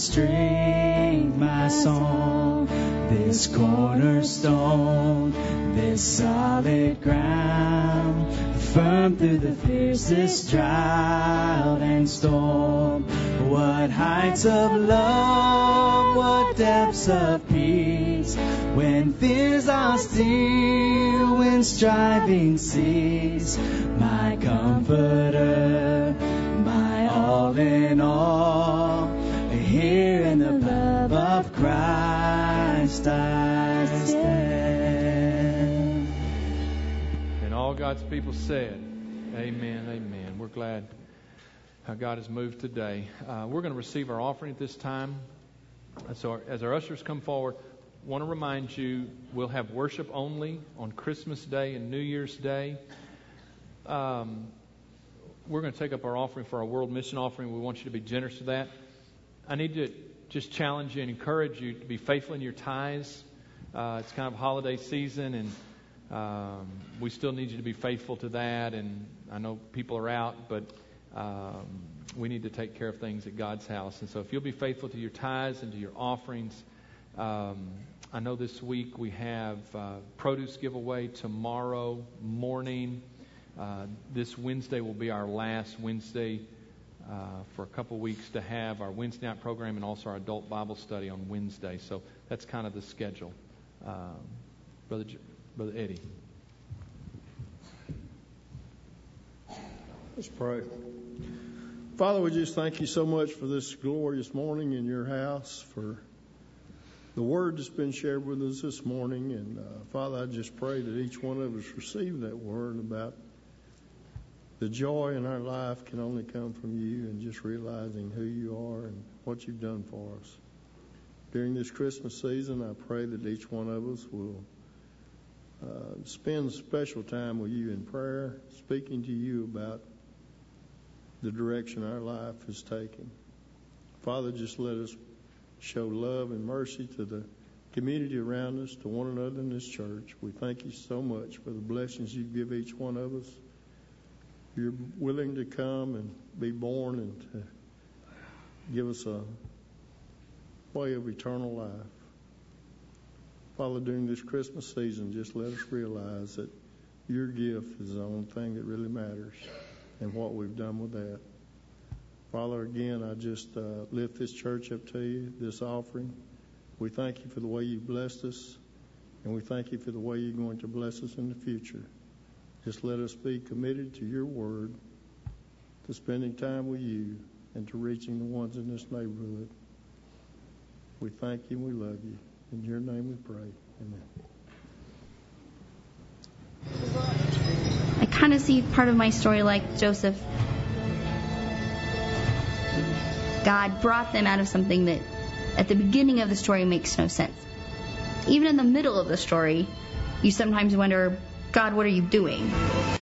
Strength, 0.00 1.36
my 1.36 1.68
song. 1.68 2.66
This 3.10 3.46
cornerstone, 3.46 5.32
this 5.74 6.02
solid 6.02 7.02
ground, 7.02 8.34
firm 8.72 9.16
through 9.16 9.38
the 9.38 9.52
fiercest 9.52 10.50
trial 10.50 11.76
and 11.82 12.08
storm. 12.08 13.02
What 13.50 13.90
heights 13.90 14.46
of 14.46 14.72
love, 14.72 16.16
what 16.16 16.56
depths 16.56 17.08
of 17.08 17.46
peace, 17.48 18.36
when 18.74 19.12
fears 19.12 19.68
are 19.68 19.98
still, 19.98 21.36
when 21.36 21.62
striving 21.62 22.56
cease, 22.58 23.58
my 23.98 24.38
comforter, 24.40 26.14
my 26.64 27.08
all 27.08 27.58
in 27.58 28.00
all, 28.00 28.59
Christ 31.60 33.06
I 33.06 33.86
stand. 34.06 36.08
And 37.44 37.52
all 37.52 37.74
God's 37.74 38.02
people 38.04 38.32
said, 38.32 38.82
Amen, 39.36 39.86
amen. 39.90 40.38
We're 40.38 40.46
glad 40.46 40.88
how 41.82 41.92
God 41.92 42.16
has 42.16 42.30
moved 42.30 42.60
today. 42.60 43.08
Uh, 43.28 43.44
we're 43.46 43.60
going 43.60 43.74
to 43.74 43.76
receive 43.76 44.08
our 44.08 44.18
offering 44.18 44.52
at 44.52 44.58
this 44.58 44.74
time. 44.74 45.16
So, 46.14 46.30
our, 46.30 46.40
as 46.48 46.62
our 46.62 46.72
ushers 46.72 47.02
come 47.02 47.20
forward, 47.20 47.56
want 48.06 48.22
to 48.22 48.26
remind 48.26 48.74
you 48.74 49.10
we'll 49.34 49.48
have 49.48 49.70
worship 49.70 50.08
only 50.14 50.62
on 50.78 50.92
Christmas 50.92 51.44
Day 51.44 51.74
and 51.74 51.90
New 51.90 51.98
Year's 51.98 52.34
Day. 52.38 52.78
Um, 53.84 54.46
we're 55.46 55.60
going 55.60 55.74
to 55.74 55.78
take 55.78 55.92
up 55.92 56.06
our 56.06 56.16
offering 56.16 56.46
for 56.46 56.60
our 56.60 56.64
World 56.64 56.90
Mission 56.90 57.18
Offering. 57.18 57.52
We 57.52 57.60
want 57.60 57.76
you 57.76 57.84
to 57.84 57.90
be 57.90 58.00
generous 58.00 58.38
to 58.38 58.44
that. 58.44 58.68
I 59.46 59.56
need 59.56 59.74
to 59.74 59.92
just 60.30 60.52
challenge 60.52 60.94
you 60.94 61.02
and 61.02 61.10
encourage 61.10 61.60
you 61.60 61.72
to 61.72 61.84
be 61.84 61.96
faithful 61.96 62.36
in 62.36 62.40
your 62.40 62.52
tithes. 62.52 63.24
Uh, 63.74 63.96
it's 63.98 64.12
kind 64.12 64.32
of 64.32 64.38
holiday 64.38 64.76
season, 64.76 65.34
and 65.34 66.16
um, 66.16 66.68
we 67.00 67.10
still 67.10 67.32
need 67.32 67.50
you 67.50 67.56
to 67.56 67.64
be 67.64 67.72
faithful 67.72 68.16
to 68.16 68.28
that. 68.28 68.72
And 68.72 69.06
I 69.32 69.38
know 69.38 69.58
people 69.72 69.96
are 69.96 70.08
out, 70.08 70.36
but 70.48 70.62
um, 71.16 71.66
we 72.16 72.28
need 72.28 72.44
to 72.44 72.48
take 72.48 72.78
care 72.78 72.86
of 72.86 72.98
things 72.98 73.26
at 73.26 73.36
God's 73.36 73.66
house. 73.66 74.00
And 74.02 74.08
so 74.08 74.20
if 74.20 74.32
you'll 74.32 74.40
be 74.40 74.52
faithful 74.52 74.88
to 74.90 74.96
your 74.96 75.10
tithes 75.10 75.62
and 75.62 75.72
to 75.72 75.78
your 75.78 75.92
offerings, 75.96 76.62
um, 77.18 77.68
I 78.12 78.20
know 78.20 78.36
this 78.36 78.62
week 78.62 78.98
we 78.98 79.10
have 79.10 79.58
uh, 79.74 79.94
produce 80.16 80.56
giveaway 80.56 81.08
tomorrow 81.08 82.04
morning. 82.22 83.02
Uh, 83.58 83.86
this 84.14 84.38
Wednesday 84.38 84.80
will 84.80 84.94
be 84.94 85.10
our 85.10 85.26
last 85.26 85.80
Wednesday 85.80 86.40
uh, 87.08 87.42
for 87.54 87.62
a 87.62 87.66
couple 87.66 87.98
weeks 87.98 88.28
to 88.30 88.40
have 88.40 88.80
our 88.80 88.90
Wednesday 88.90 89.26
night 89.26 89.40
program 89.40 89.76
and 89.76 89.84
also 89.84 90.10
our 90.10 90.16
adult 90.16 90.48
Bible 90.48 90.76
study 90.76 91.08
on 91.10 91.28
Wednesday. 91.28 91.78
So 91.78 92.02
that's 92.28 92.44
kind 92.44 92.66
of 92.66 92.74
the 92.74 92.82
schedule. 92.82 93.32
Um, 93.86 94.16
Brother, 94.88 95.04
Brother 95.56 95.72
Eddie. 95.76 96.00
Let's 100.16 100.28
pray. 100.28 100.62
Father, 101.96 102.20
we 102.20 102.30
just 102.30 102.54
thank 102.54 102.80
you 102.80 102.86
so 102.86 103.06
much 103.06 103.32
for 103.32 103.46
this 103.46 103.74
glorious 103.74 104.34
morning 104.34 104.72
in 104.72 104.86
your 104.86 105.04
house, 105.04 105.64
for 105.74 105.98
the 107.14 107.22
word 107.22 107.58
that's 107.58 107.68
been 107.68 107.92
shared 107.92 108.26
with 108.26 108.42
us 108.42 108.62
this 108.62 108.84
morning. 108.84 109.32
And 109.32 109.58
uh, 109.58 109.62
Father, 109.92 110.22
I 110.22 110.26
just 110.26 110.56
pray 110.56 110.80
that 110.80 110.96
each 110.98 111.22
one 111.22 111.40
of 111.40 111.56
us 111.56 111.64
receive 111.76 112.20
that 112.20 112.36
word 112.36 112.78
about 112.78 113.14
the 114.60 114.68
joy 114.68 115.14
in 115.16 115.24
our 115.24 115.40
life 115.40 115.86
can 115.86 115.98
only 115.98 116.22
come 116.22 116.52
from 116.52 116.78
you 116.78 117.08
and 117.08 117.18
just 117.20 117.44
realizing 117.44 118.10
who 118.10 118.24
you 118.24 118.54
are 118.54 118.88
and 118.88 119.02
what 119.24 119.46
you've 119.46 119.60
done 119.60 119.82
for 119.82 120.12
us. 120.20 120.36
During 121.32 121.54
this 121.54 121.70
Christmas 121.70 122.20
season, 122.20 122.62
I 122.62 122.74
pray 122.86 123.06
that 123.06 123.26
each 123.26 123.50
one 123.50 123.70
of 123.70 123.88
us 123.88 124.06
will 124.12 124.44
uh, 125.64 126.04
spend 126.04 126.52
special 126.52 127.02
time 127.02 127.38
with 127.38 127.50
you 127.50 127.70
in 127.70 127.84
prayer, 127.84 128.36
speaking 128.58 129.02
to 129.04 129.12
you 129.12 129.44
about 129.44 129.80
the 131.22 131.30
direction 131.30 131.82
our 131.82 132.00
life 132.00 132.36
is 132.46 132.62
taking. 132.62 133.10
Father, 134.02 134.30
just 134.30 134.58
let 134.58 134.76
us 134.76 134.94
show 135.58 135.86
love 135.86 136.32
and 136.32 136.44
mercy 136.44 136.86
to 136.96 137.06
the 137.06 137.24
community 137.72 138.18
around 138.18 138.62
us, 138.62 138.74
to 138.76 138.88
one 138.88 139.06
another 139.06 139.40
in 139.40 139.48
this 139.48 139.66
church. 139.66 140.16
We 140.20 140.32
thank 140.32 140.66
you 140.66 140.70
so 140.70 141.00
much 141.00 141.38
for 141.38 141.50
the 141.50 141.60
blessings 141.60 142.14
you 142.14 142.24
give 142.24 142.52
each 142.52 142.74
one 142.74 142.98
of 142.98 143.14
us. 143.14 143.28
You're 144.60 144.74
willing 144.98 145.34
to 145.36 145.46
come 145.46 145.94
and 145.94 146.14
be 146.38 146.50
born 146.50 146.98
and 146.98 147.20
to 147.32 147.42
give 148.74 148.88
us 148.90 149.06
a 149.06 149.22
way 150.74 150.92
of 150.92 151.08
eternal 151.08 151.54
life. 151.54 151.86
Father, 153.56 153.80
during 153.80 154.06
this 154.06 154.20
Christmas 154.20 154.70
season, 154.74 155.14
just 155.14 155.34
let 155.34 155.54
us 155.54 155.60
realize 155.70 156.36
that 156.36 156.50
your 157.08 157.28
gift 157.28 157.80
is 157.80 157.94
the 157.94 158.02
only 158.02 158.26
thing 158.26 158.54
that 158.54 158.64
really 158.64 158.90
matters 158.90 159.34
and 160.00 160.12
what 160.12 160.34
we've 160.34 160.56
done 160.56 160.78
with 160.78 160.92
that. 160.92 161.20
Father, 162.30 162.62
again, 162.62 163.02
I 163.02 163.14
just 163.14 163.56
uh, 163.56 163.86
lift 163.90 164.18
this 164.18 164.30
church 164.30 164.72
up 164.72 164.86
to 164.92 164.98
you, 164.98 165.32
this 165.40 165.62
offering. 165.62 166.12
We 166.78 166.90
thank 166.90 167.20
you 167.20 167.30
for 167.30 167.40
the 167.40 167.46
way 167.46 167.62
you 167.62 167.80
blessed 167.80 168.24
us, 168.26 168.58
and 169.24 169.34
we 169.34 169.40
thank 169.40 169.72
you 169.72 169.78
for 169.78 169.90
the 169.90 170.00
way 170.00 170.18
you're 170.18 170.36
going 170.36 170.58
to 170.58 170.68
bless 170.68 171.02
us 171.02 171.14
in 171.14 171.30
the 171.30 171.34
future. 171.34 171.86
Just 172.64 172.84
let 172.84 172.98
us 172.98 173.14
be 173.14 173.40
committed 173.40 173.94
to 173.94 174.04
your 174.04 174.24
word, 174.24 174.74
to 175.86 175.94
spending 175.94 176.34
time 176.34 176.68
with 176.68 176.80
you, 176.80 177.16
and 177.54 177.66
to 177.68 177.78
reaching 177.78 178.18
the 178.18 178.24
ones 178.24 178.56
in 178.56 178.70
this 178.70 178.84
neighborhood. 178.90 179.48
We 181.00 181.10
thank 181.10 181.42
you 181.48 181.56
and 181.56 181.66
we 181.66 181.72
love 181.72 181.98
you. 182.04 182.18
In 182.52 182.64
your 182.64 182.80
name 182.80 183.08
we 183.08 183.16
pray. 183.16 183.48
Amen. 183.80 184.02
I 188.00 188.06
kind 188.06 188.34
of 188.34 188.40
see 188.40 188.62
part 188.62 188.88
of 188.88 188.96
my 188.96 189.10
story 189.10 189.42
like 189.42 189.78
Joseph. 189.78 190.20
God 193.44 193.80
brought 193.80 194.12
them 194.12 194.26
out 194.26 194.40
of 194.40 194.48
something 194.48 194.84
that 194.84 195.00
at 195.56 195.68
the 195.68 195.74
beginning 195.74 196.20
of 196.20 196.28
the 196.28 196.36
story 196.36 196.64
makes 196.66 196.98
no 196.98 197.08
sense. 197.08 197.34
Even 198.28 198.48
in 198.48 198.56
the 198.56 198.64
middle 198.64 199.00
of 199.00 199.08
the 199.08 199.16
story, 199.16 199.66
you 200.22 200.30
sometimes 200.30 200.76
wonder, 200.76 201.16
God, 201.52 201.74
what 201.74 201.84
are 201.84 201.90
you 201.90 202.02
doing? 202.02 202.48